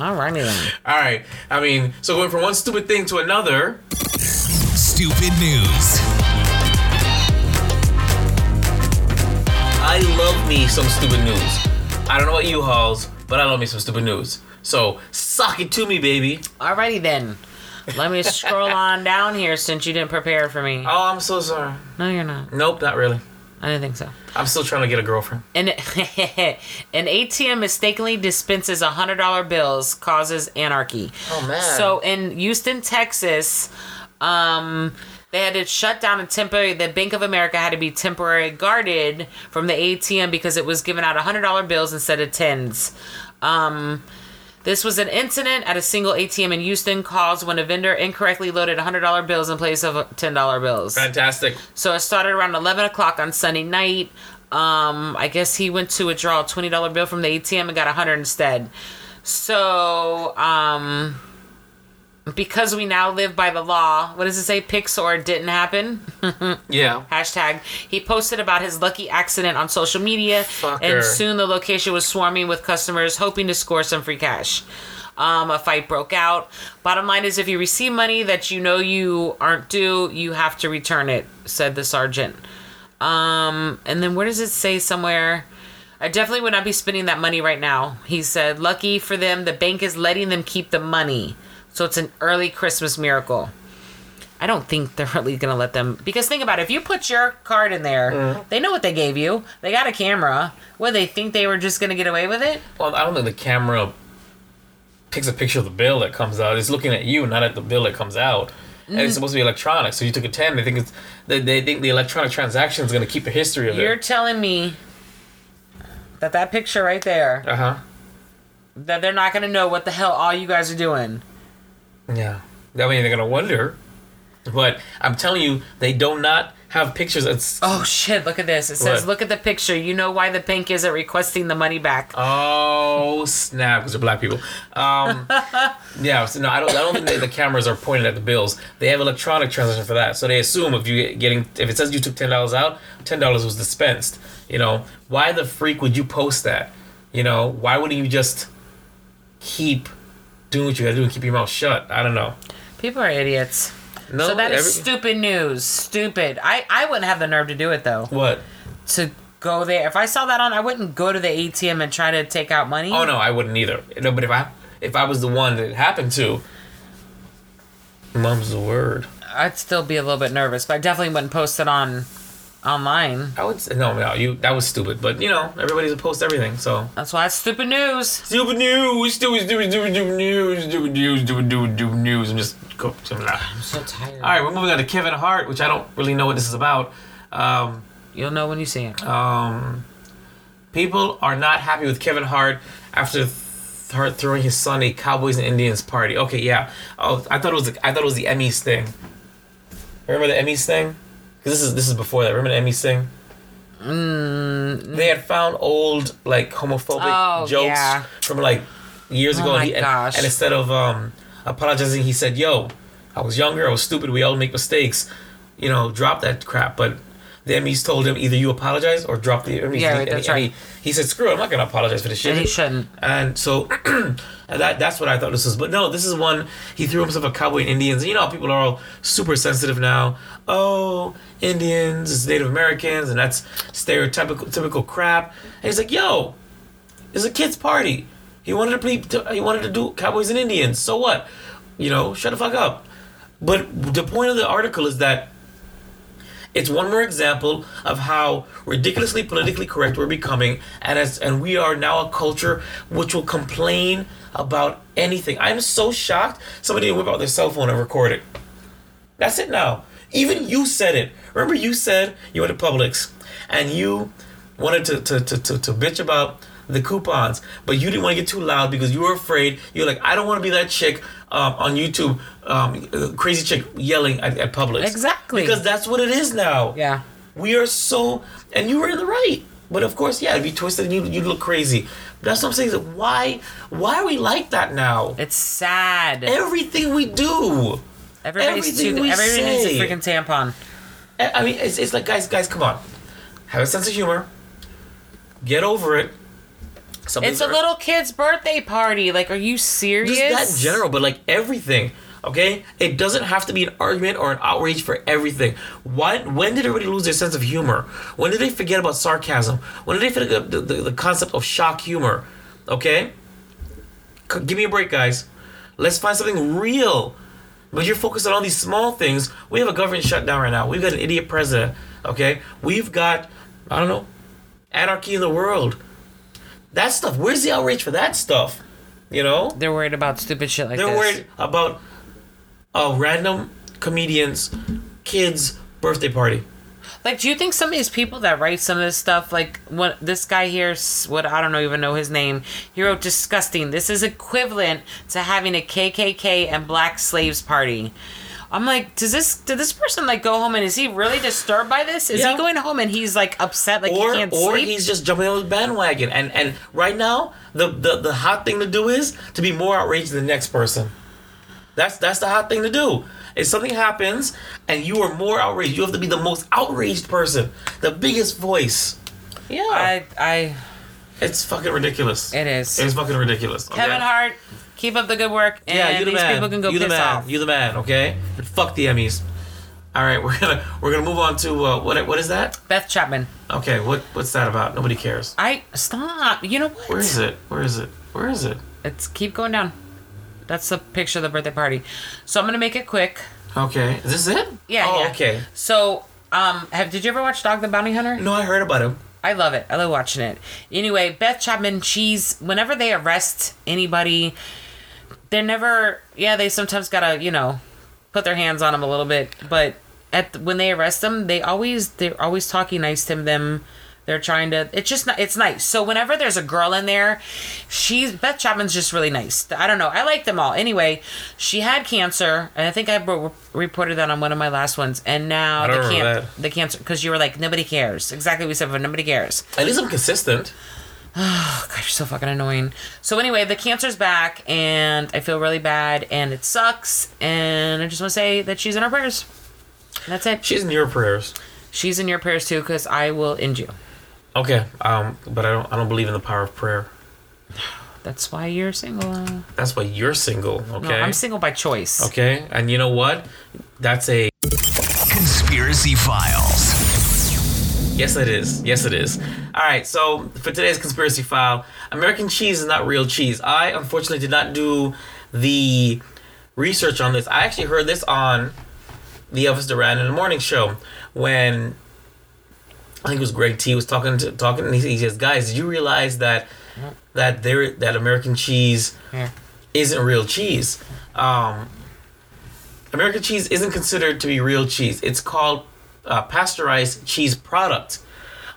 [0.00, 0.72] alrighty then.
[0.86, 1.22] all right.
[1.50, 3.78] I mean, so going from one stupid thing to another.
[4.18, 6.00] Stupid news.
[9.88, 11.66] I love me some stupid news.
[12.08, 14.40] I don't know about you, Halls, but I love me some stupid news.
[14.62, 16.38] So suck it to me, baby.
[16.60, 17.36] Alrighty then.
[17.96, 20.84] Let me scroll on down here since you didn't prepare for me.
[20.86, 21.74] Oh, I'm so sorry.
[21.98, 22.52] No, you're not.
[22.52, 23.20] Nope, not really.
[23.60, 24.08] I didn't think so.
[24.36, 25.42] I'm still trying to get a girlfriend.
[25.54, 26.56] An, an
[27.06, 31.10] ATM mistakenly dispenses $100 bills, causes anarchy.
[31.30, 31.62] Oh, man.
[31.76, 33.68] So in Houston, Texas,
[34.20, 34.94] um,
[35.32, 38.50] they had to shut down a temporary, the Bank of America had to be temporarily
[38.50, 42.96] guarded from the ATM because it was giving out $100 bills instead of tens.
[43.42, 44.02] Um,
[44.66, 48.50] this was an incident at a single ATM in Houston caused when a vendor incorrectly
[48.50, 50.94] loaded $100 bills in place of $10 bills.
[50.94, 51.56] Fantastic.
[51.74, 54.10] So it started around 11 o'clock on Sunday night.
[54.50, 57.86] Um, I guess he went to withdraw a $20 bill from the ATM and got
[57.86, 58.70] 100 instead.
[59.22, 61.16] So, um,
[62.34, 64.60] because we now live by the law, what does it say?
[64.60, 66.00] pics or didn't happen.
[66.68, 67.04] Yeah.
[67.10, 67.60] Hashtag.
[67.88, 70.82] He posted about his lucky accident on social media, Fucker.
[70.82, 74.64] and soon the location was swarming with customers hoping to score some free cash.
[75.16, 76.50] Um, a fight broke out.
[76.82, 80.58] Bottom line is, if you receive money that you know you aren't due, you have
[80.58, 82.36] to return it," said the sergeant.
[83.00, 85.46] Um, and then where does it say somewhere?
[86.00, 87.96] I definitely would not be spending that money right now.
[88.04, 91.36] He said, "Lucky for them, the bank is letting them keep the money,
[91.76, 93.50] so it's an early Christmas miracle."
[94.38, 96.62] I don't think they're really gonna let them because think about it.
[96.62, 99.44] If you put your card in there, they know what they gave you.
[99.62, 100.52] They got a camera.
[100.76, 102.60] What they think they were just gonna get away with it?
[102.78, 103.92] Well, I don't think the camera
[105.10, 106.58] takes a picture of the bill that comes out.
[106.58, 108.52] It's looking at you, not at the bill that comes out.
[108.88, 109.04] And Mm.
[109.06, 109.94] it's supposed to be electronic.
[109.94, 110.54] So you took a ten.
[110.56, 110.92] They think it's
[111.26, 113.82] they, they think the electronic transaction is going to keep a history of it.
[113.82, 114.74] You're telling me
[116.20, 117.74] that that picture right there, Uh huh.
[118.76, 121.22] that they're not gonna know what the hell all you guys are doing.
[122.08, 122.40] Yeah.
[122.74, 123.76] I mean, they're gonna wonder.
[124.52, 127.24] But I'm telling you, they do not have pictures.
[127.26, 128.24] It's Oh shit!
[128.24, 128.70] Look at this.
[128.70, 129.08] It says, What?
[129.08, 129.76] "Look at the picture.
[129.76, 133.80] You know why the bank isn't requesting the money back." oh snap!
[133.80, 134.38] Because they're black people.
[134.74, 135.26] Um,
[136.00, 136.26] yeah.
[136.26, 136.70] So no, I don't.
[136.70, 138.60] I don't think that the cameras are pointed at the bills.
[138.78, 140.16] They have electronic transaction for that.
[140.16, 142.78] So they assume if you get getting if it says you took ten dollars out,
[143.04, 144.18] ten dollars was dispensed.
[144.48, 146.70] You know why the freak would you post that?
[147.12, 148.48] You know why wouldn't you just
[149.40, 149.88] keep
[150.50, 151.90] doing what you gotta do and keep your mouth shut?
[151.90, 152.34] I don't know.
[152.78, 153.72] People are idiots.
[154.12, 155.64] No, so that is every- stupid news.
[155.64, 156.38] Stupid.
[156.42, 158.06] I I wouldn't have the nerve to do it though.
[158.10, 158.40] What?
[158.88, 159.86] To go there.
[159.86, 162.50] If I saw that on, I wouldn't go to the ATM and try to take
[162.50, 162.92] out money.
[162.92, 163.82] Oh no, I wouldn't either.
[164.00, 164.48] No, but if I
[164.80, 166.40] if I was the one that it happened to,
[168.14, 169.06] mum's the word.
[169.34, 172.04] I'd still be a little bit nervous, but I definitely wouldn't post it on
[172.66, 173.32] online.
[173.38, 175.00] I would say no, no, you that was stupid.
[175.00, 178.08] But you know, everybody's to post everything, so That's why it's stupid news.
[178.10, 182.56] stupid news, stupid, stupid, stupid, stupid news, stupid news, stupid, stupid, stupid news, and just
[182.76, 182.94] go.
[183.10, 184.20] I'm so tired.
[184.20, 186.54] right, we're moving on to Kevin Hart, which I don't really know what this is
[186.54, 186.92] about.
[187.32, 187.82] Um,
[188.14, 189.02] You'll know when you see it.
[189.04, 189.84] um,
[190.72, 192.58] people are not happy with Kevin Hart
[192.94, 193.32] after th-
[193.92, 196.16] Hart throwing his son a Cowboys and Indians party.
[196.18, 196.70] Okay, yeah.
[196.98, 198.86] Oh, I thought it was the, I thought it was the Emmys thing.
[200.06, 200.96] Remember the Emmys thing?
[201.46, 202.30] Because this is this is before that.
[202.34, 203.06] Remember the Emmys thing?
[203.80, 208.02] Mm, they had found old like homophobic Oh, jokes yeah.
[208.20, 208.62] from like
[209.08, 209.52] years Oh ago.
[209.52, 210.16] my and, he, and- gosh.
[210.16, 211.12] and instead of um,
[211.44, 212.66] apologizing, he said, "Yo,
[213.14, 213.68] I was younger.
[213.68, 214.10] I was stupid.
[214.10, 215.08] We all make mistakes.
[215.56, 216.98] You know, drop that crap." But
[217.44, 219.80] the Emmys told him either you apologize or drop the Emmys.
[219.80, 220.52] Yeah, And right, he- that's and right.
[220.82, 221.34] He, he said, "Screw it.
[221.34, 222.88] I'm not gonna apologize for this shit." And he shouldn't.
[223.00, 223.68] And so
[224.48, 225.56] that that's what I thought this was.
[225.56, 228.04] But no, this is one he threw himself a cowboy and Indians.
[228.04, 230.18] You know people are all super sensitive now.
[230.46, 233.42] Oh, Indians, it's Native Americans, and that's
[233.72, 235.34] stereotypical typical crap.
[235.56, 236.34] And he's like, yo,
[237.12, 238.06] it's a kid's party.
[238.42, 239.02] He wanted to play
[239.34, 240.78] he wanted to do cowboys and Indians.
[240.78, 241.26] So what?
[241.78, 242.86] You know, shut the fuck up.
[243.42, 245.28] But the point of the article is that
[246.56, 251.58] it's one more example of how ridiculously politically correct we're becoming, and as and we
[251.58, 255.36] are now a culture which will complain about anything.
[255.38, 258.22] I'm so shocked somebody whip out their cell phone and record it.
[259.18, 259.84] That's it now.
[260.12, 261.12] Even you said it.
[261.34, 263.12] Remember you said you went to Publix
[263.50, 264.10] and you
[264.58, 268.22] wanted to to, to, to, to bitch about the coupons, but you didn't want to
[268.22, 269.60] get too loud because you were afraid.
[269.74, 273.66] You're like, I don't want to be that chick um, on YouTube, um, crazy chick
[273.76, 274.86] yelling at, at Publix.
[274.86, 275.42] Exactly.
[275.42, 276.74] Because that's what it is now.
[276.76, 277.02] Yeah.
[277.34, 278.22] We are so,
[278.52, 279.42] and you were in the right.
[279.70, 281.88] But of course, yeah, if you twisted you you look crazy.
[282.22, 282.96] That's what I'm saying.
[282.96, 285.16] Why why are we like that now?
[285.18, 286.22] It's sad.
[286.24, 287.80] Everything we do.
[288.24, 289.02] Everybody's everything too.
[289.02, 290.54] we Everybody needs a freaking tampon.
[291.18, 292.78] I mean, it's, it's like guys, guys, come on,
[293.48, 294.26] have a sense of humor.
[295.44, 296.10] Get over it.
[297.06, 299.12] It's a little kid's birthday party.
[299.12, 300.18] Like, are you serious?
[300.18, 301.92] Just that in general, but like everything.
[302.24, 305.54] Okay, it doesn't have to be an argument or an outrage for everything.
[305.84, 306.18] Why?
[306.22, 307.82] When did everybody lose their sense of humor?
[308.16, 309.58] When did they forget about sarcasm?
[309.84, 312.24] When did they forget the, the, the concept of shock humor?
[312.68, 313.12] Okay,
[314.32, 315.26] C- give me a break, guys.
[315.76, 317.14] Let's find something real.
[317.72, 319.30] But you're focused on all these small things.
[319.50, 320.66] We have a government shutdown right now.
[320.68, 321.76] We've got an idiot president.
[322.04, 323.30] Okay, we've got
[323.70, 324.06] I don't know,
[324.72, 325.76] anarchy in the world.
[326.76, 327.16] That stuff.
[327.16, 328.62] Where's the outrage for that stuff?
[329.08, 329.50] You know.
[329.56, 330.98] They're worried about stupid shit like They're this.
[330.98, 331.80] worried about
[332.74, 333.50] a random
[333.80, 334.54] comedian's
[335.02, 336.42] kid's birthday party.
[337.02, 339.58] Like, do you think some of these people that write some of this stuff, like
[339.68, 340.76] what this guy here,
[341.08, 342.42] what I don't know, even know his name,
[342.74, 343.70] he wrote disgusting.
[343.70, 347.94] This is equivalent to having a KKK and black slaves party.
[348.50, 351.68] I'm like, does this did this person like go home and is he really disturbed
[351.68, 352.10] by this?
[352.10, 352.32] Is Yeah.
[352.32, 354.68] he going home and he's like upset like or he can't or sleep?
[354.68, 356.10] he's just jumping on the bandwagon.
[356.10, 359.76] And and right now, the, the the hot thing to do is to be more
[359.76, 360.90] outraged than the next person.
[361.74, 363.04] That's that's the hot thing to do.
[363.34, 364.32] If something happens
[364.66, 368.38] and you are more outraged, you have to be the most outraged person, the biggest
[368.38, 368.96] voice.
[369.48, 370.54] Yeah, I I
[371.20, 372.32] it's fucking ridiculous.
[372.32, 372.78] it is.
[372.78, 373.68] It's fucking ridiculous.
[373.68, 374.04] Kevin okay?
[374.04, 374.32] Hart,
[374.76, 375.60] keep up the good work.
[375.66, 376.34] And Yeah, you the these man.
[376.34, 377.16] people can go you the piss man.
[377.16, 377.30] off.
[377.30, 377.76] You the man.
[377.78, 378.16] Okay.
[378.36, 379.22] And fuck the Emmys.
[379.94, 382.60] All right, we're gonna we're gonna move on to uh, what what is that?
[382.68, 383.26] Beth Chapman.
[383.50, 384.74] Okay, what what's that about?
[384.74, 385.34] Nobody cares.
[385.38, 386.44] I stop.
[386.44, 386.88] You know what?
[386.88, 387.36] Where is it?
[387.48, 387.88] Where is it?
[388.12, 388.58] Where is it?
[388.84, 389.72] It's keep going down.
[390.46, 391.82] That's the picture of the birthday party.
[392.26, 393.18] So I'm gonna make it quick.
[393.56, 394.48] Okay, is this it?
[394.68, 394.84] Yeah.
[394.86, 395.10] Oh, yeah.
[395.10, 395.40] okay.
[395.54, 398.16] So um, have did you ever watch Dog the Bounty Hunter?
[398.20, 398.98] No, I heard about him.
[399.24, 399.66] I love it.
[399.70, 400.38] I love watching it.
[400.70, 404.34] Anyway, Beth Chapman, she's whenever they arrest anybody,
[405.30, 406.00] they're never.
[406.16, 407.60] Yeah, they sometimes gotta you know
[408.12, 409.74] put their hands on them a little bit, but
[410.12, 413.64] at when they arrest them, they always they're always talking nice to them.
[414.06, 414.68] They're trying to.
[414.72, 415.18] It's just not.
[415.18, 415.64] It's nice.
[415.64, 417.20] So whenever there's a girl in there,
[417.68, 419.50] she's Beth Chapman's just really nice.
[419.50, 419.88] I don't know.
[419.88, 420.52] I like them all.
[420.52, 421.02] Anyway,
[421.36, 424.78] she had cancer, and I think I re- reported that on one of my last
[424.78, 425.02] ones.
[425.04, 426.42] And now I don't the remember can that.
[426.42, 428.12] the cancer because you were like nobody cares.
[428.12, 428.70] Exactly what we said.
[428.70, 429.42] But nobody cares.
[429.58, 430.54] At least I'm consistent.
[431.18, 432.72] Oh god, you're so fucking annoying.
[433.00, 437.10] So anyway, the cancer's back, and I feel really bad, and it sucks.
[437.22, 439.24] And I just want to say that she's in our prayers.
[440.06, 440.44] That's it.
[440.44, 441.32] She's in your prayers.
[441.70, 443.68] She's in your prayers too, because I will end you.
[444.34, 446.88] Okay, um, but I don't I don't believe in the power of prayer.
[448.02, 449.12] That's why you're single.
[449.56, 450.62] That's why you're single.
[450.70, 451.00] Okay.
[451.00, 452.06] I'm single by choice.
[452.06, 453.26] Okay, and you know what?
[453.80, 454.28] That's a
[455.10, 456.45] Conspiracy Files.
[457.96, 458.62] Yes, it is.
[458.62, 459.18] Yes, it is.
[459.54, 459.86] All right.
[459.86, 463.40] So for today's conspiracy file, American cheese is not real cheese.
[463.40, 464.94] I unfortunately did not do
[465.32, 466.00] the
[466.56, 467.26] research on this.
[467.28, 468.52] I actually heard this on
[469.32, 470.76] the Elvis Duran in the morning show
[471.14, 471.74] when
[473.04, 475.48] I think it was Greg T was talking to talking, and he, he says, "Guys,
[475.48, 476.48] did you realize that
[477.14, 478.96] that there that American cheese
[479.72, 480.82] isn't real cheese?
[481.14, 481.68] Um,
[482.92, 485.00] American cheese isn't considered to be real cheese.
[485.02, 485.64] It's called
[486.06, 488.00] uh, pasteurized cheese product.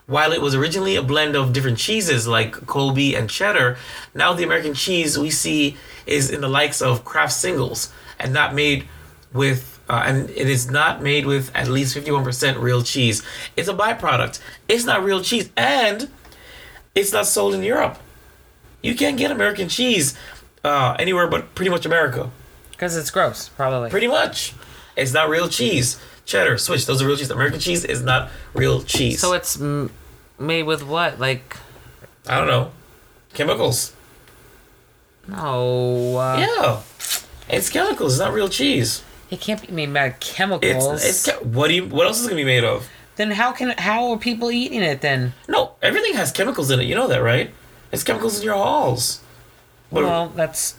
[0.06, 3.76] While it was originally a blend of different cheeses like Colby and cheddar,
[4.12, 5.76] now the American cheese we see
[6.06, 8.88] is in the likes of Kraft singles and not made
[9.32, 13.22] with, uh, and it is not made with at least 51% real cheese.
[13.56, 14.40] It's a byproduct.
[14.68, 16.10] It's not real cheese and
[16.94, 17.98] it's not sold in Europe.
[18.82, 20.16] You can't get American cheese
[20.64, 22.30] uh, anywhere but pretty much America.
[22.72, 23.90] Because it's gross, probably.
[23.90, 24.54] Pretty much.
[24.96, 26.00] It's not real cheese.
[26.30, 27.28] Cheddar, Swiss, those are real cheese.
[27.28, 29.18] American cheese is not real cheese.
[29.20, 29.90] so it's m-
[30.38, 31.18] made with what?
[31.18, 31.56] Like,
[32.28, 32.70] I don't know.
[33.34, 33.92] Chemicals.
[35.26, 36.16] no.
[36.16, 36.82] Uh, yeah.
[37.48, 38.12] It's chemicals.
[38.14, 39.02] It's not real cheese.
[39.28, 41.04] It can't be made by chemicals.
[41.04, 42.88] It's it's what do you what else is it gonna be made of?
[43.16, 45.32] then how can how are people eating it then?
[45.48, 46.84] No, everything has chemicals in it.
[46.84, 47.50] You know that, right?
[47.90, 49.20] It's chemicals in your halls.
[49.90, 50.76] But Well, that's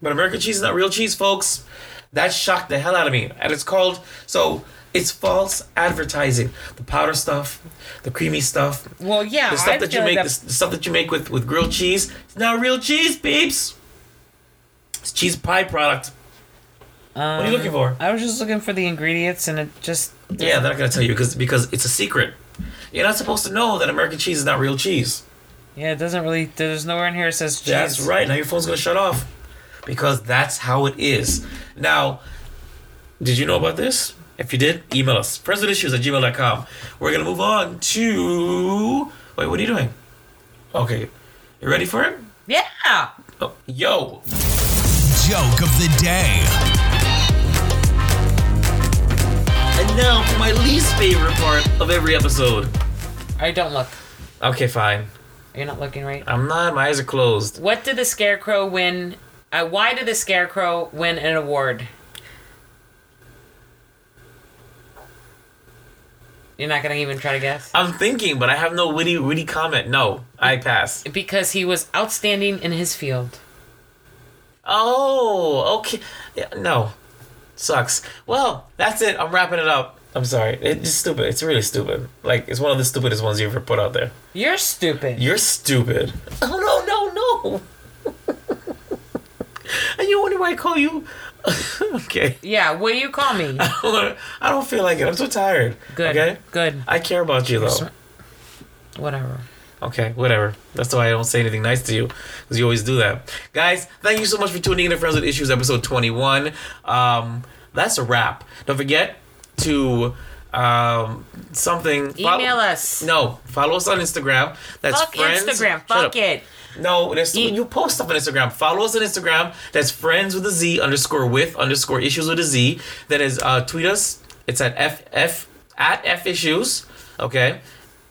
[0.00, 1.64] but American cheese is not real cheese, folks.
[2.12, 3.32] That shocked the hell out of me.
[3.40, 4.64] And it's called so
[4.94, 6.50] it's false advertising.
[6.76, 7.60] The powder stuff,
[8.04, 9.50] the creamy stuff, well, yeah.
[9.50, 11.46] the stuff I that you make, that- the, the stuff that you make with with
[11.46, 13.76] grilled cheese, it's not real cheese, peeps.
[15.00, 16.12] It's cheese pie product.
[17.12, 17.96] what are you looking um, for?
[18.00, 21.02] I was just looking for the ingredients, and it just Yeah, they're not gonna tell
[21.02, 22.32] you because because it's a secret.
[22.92, 25.24] You're not supposed to know that American cheese is not real cheese.
[25.74, 26.46] yeah, it doesn't really.
[26.46, 27.70] There's nowhere in here it says cheese.
[27.70, 28.28] That's right.
[28.28, 29.26] Now your phone's gonna shut off
[29.84, 31.44] because that's how it is.
[31.76, 32.20] Now,
[33.20, 34.14] did you know about this?
[34.36, 36.66] If you did, email us friendswithissues at gmail.com.
[36.98, 39.12] We're gonna move on to.
[39.36, 39.90] Wait, what are you doing?
[40.74, 41.08] Okay,
[41.60, 42.18] you ready for it?
[42.46, 42.66] Yeah.
[43.40, 44.22] Oh, yo,
[45.26, 46.42] Joke of the day.
[49.80, 52.68] and now for my least favorite part of every episode.
[53.40, 53.88] I don't look.
[54.42, 55.06] Okay, fine.
[55.54, 56.24] You're not looking right.
[56.26, 56.74] I'm not.
[56.74, 57.62] My eyes are closed.
[57.62, 59.14] What did the Scarecrow win?
[59.52, 61.86] Uh, why did the Scarecrow win an award?
[66.56, 67.70] You're not gonna even try to guess.
[67.74, 69.88] I'm thinking, but I have no witty witty comment.
[69.88, 71.02] No, I pass.
[71.02, 73.38] Because he was outstanding in his field.
[74.64, 76.00] Oh, okay.
[76.34, 76.92] Yeah, no.
[77.56, 78.02] Sucks.
[78.26, 79.18] Well, that's it.
[79.18, 79.98] I'm wrapping it up.
[80.14, 80.58] I'm sorry.
[80.62, 81.26] It's stupid.
[81.26, 82.08] It's really stupid.
[82.22, 84.12] Like, it's one of the stupidest ones you ever put out there.
[84.32, 85.20] You're stupid.
[85.20, 86.12] You're stupid.
[86.42, 87.10] Oh, no,
[87.52, 87.60] no,
[88.06, 88.32] no.
[89.98, 91.04] and you wonder why I call you.
[91.94, 92.38] okay.
[92.42, 92.72] yeah.
[92.72, 93.56] What do you call me?
[93.60, 95.06] I don't feel like it.
[95.06, 95.76] I'm so tired.
[95.94, 96.16] Good.
[96.16, 96.38] Okay?
[96.50, 96.82] Good.
[96.88, 97.88] I care about you, though.
[98.96, 99.40] Whatever.
[99.82, 100.54] Okay, whatever.
[100.74, 102.08] That's why I don't say anything nice to you,
[102.42, 103.30] because you always do that.
[103.52, 106.52] Guys, thank you so much for tuning in to Friends with Issues episode 21.
[106.86, 107.42] Um,
[107.74, 108.44] that's a wrap.
[108.64, 109.16] Don't forget
[109.58, 110.14] to
[110.54, 112.14] um, something.
[112.18, 113.02] Email us.
[113.02, 114.56] No, follow us on Instagram.
[114.80, 115.44] That's Fuck friends.
[115.44, 115.86] Instagram.
[115.86, 116.42] Fuck it.
[116.78, 118.50] No, there's, E- you post stuff on Instagram.
[118.52, 119.54] Follow us on Instagram.
[119.72, 122.80] That's friends with a Z underscore with underscore issues with a Z.
[123.08, 124.22] That is uh, tweet us.
[124.46, 125.48] It's at f f
[125.78, 126.86] at f issues.
[127.18, 127.60] Okay.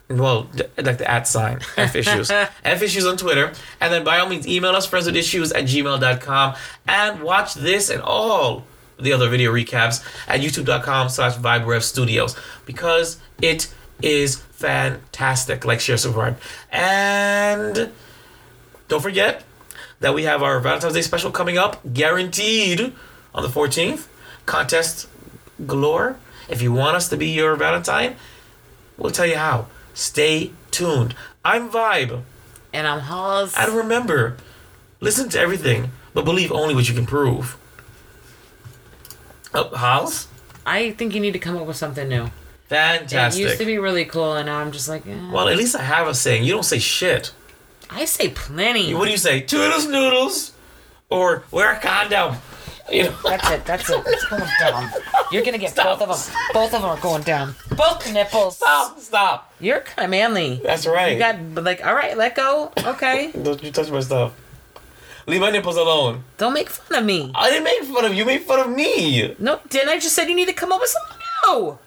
[0.09, 4.29] Well, like the at sign f issues f issues on Twitter, and then by all
[4.29, 6.55] means email us friends with issues at gmail.com
[6.87, 8.65] and watch this and all
[8.99, 12.35] the other video recaps at youtube.com slash vibe studios
[12.65, 15.65] because it is fantastic.
[15.65, 16.37] Like, share, subscribe,
[16.71, 17.91] and
[18.87, 19.43] don't forget
[19.99, 22.93] that we have our Valentine's Day special coming up, guaranteed
[23.33, 24.07] on the 14th.
[24.45, 25.07] Contest
[25.65, 26.17] galore.
[26.49, 28.17] If you want us to be your Valentine,
[28.97, 29.67] we'll tell you how.
[29.93, 31.15] Stay tuned.
[31.45, 32.21] I'm Vibe.
[32.73, 33.55] And I'm Halls.
[33.57, 34.35] And remember,
[34.99, 37.57] listen to everything, but believe only what you can prove.
[39.53, 40.27] Oh, House?
[40.65, 42.29] I think you need to come up with something new.
[42.67, 43.41] Fantastic.
[43.41, 45.31] It used to be really cool, and now I'm just like, eh.
[45.31, 46.43] well, at least I have a saying.
[46.43, 47.33] You don't say shit.
[47.89, 48.93] I say plenty.
[48.93, 49.41] What do you say?
[49.41, 50.53] Toodles noodles?
[51.09, 52.37] Or wear a condom?
[52.91, 53.17] You know?
[53.23, 53.65] That's it.
[53.65, 54.03] That's it.
[54.07, 54.89] It's going down.
[55.31, 55.99] You're gonna get Stop.
[55.99, 56.35] both of them.
[56.53, 57.55] Both of them are going down.
[57.77, 58.57] Both nipples.
[58.57, 59.53] Stop, stop.
[59.59, 60.59] You're kind of manly.
[60.63, 61.13] That's right.
[61.13, 62.71] You got like, all right, let go.
[62.77, 63.31] Okay.
[63.43, 64.33] Don't you touch my stuff.
[65.25, 66.23] Leave my nipples alone.
[66.37, 67.31] Don't make fun of me.
[67.33, 68.17] I didn't make fun of you.
[68.19, 69.33] You made fun of me.
[69.39, 71.17] No, didn't I just said you need to come up with something
[71.47, 71.79] new?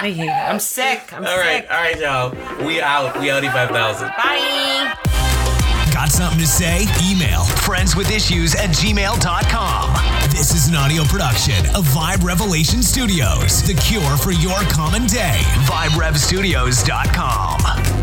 [0.00, 0.28] I hate it.
[0.30, 1.12] I'm sick.
[1.12, 1.70] I'm All right, sick.
[1.70, 2.30] all right, y'all.
[2.66, 3.18] We out.
[3.20, 4.08] We outie 5,000.
[4.08, 4.94] Bye.
[5.92, 6.82] Got something to say?
[7.10, 9.94] Email friendswithissues at gmail.com.
[10.30, 15.40] This is an audio production of Vibe Revelation Studios, the cure for your common day.
[15.66, 17.97] VibeRevStudios.com.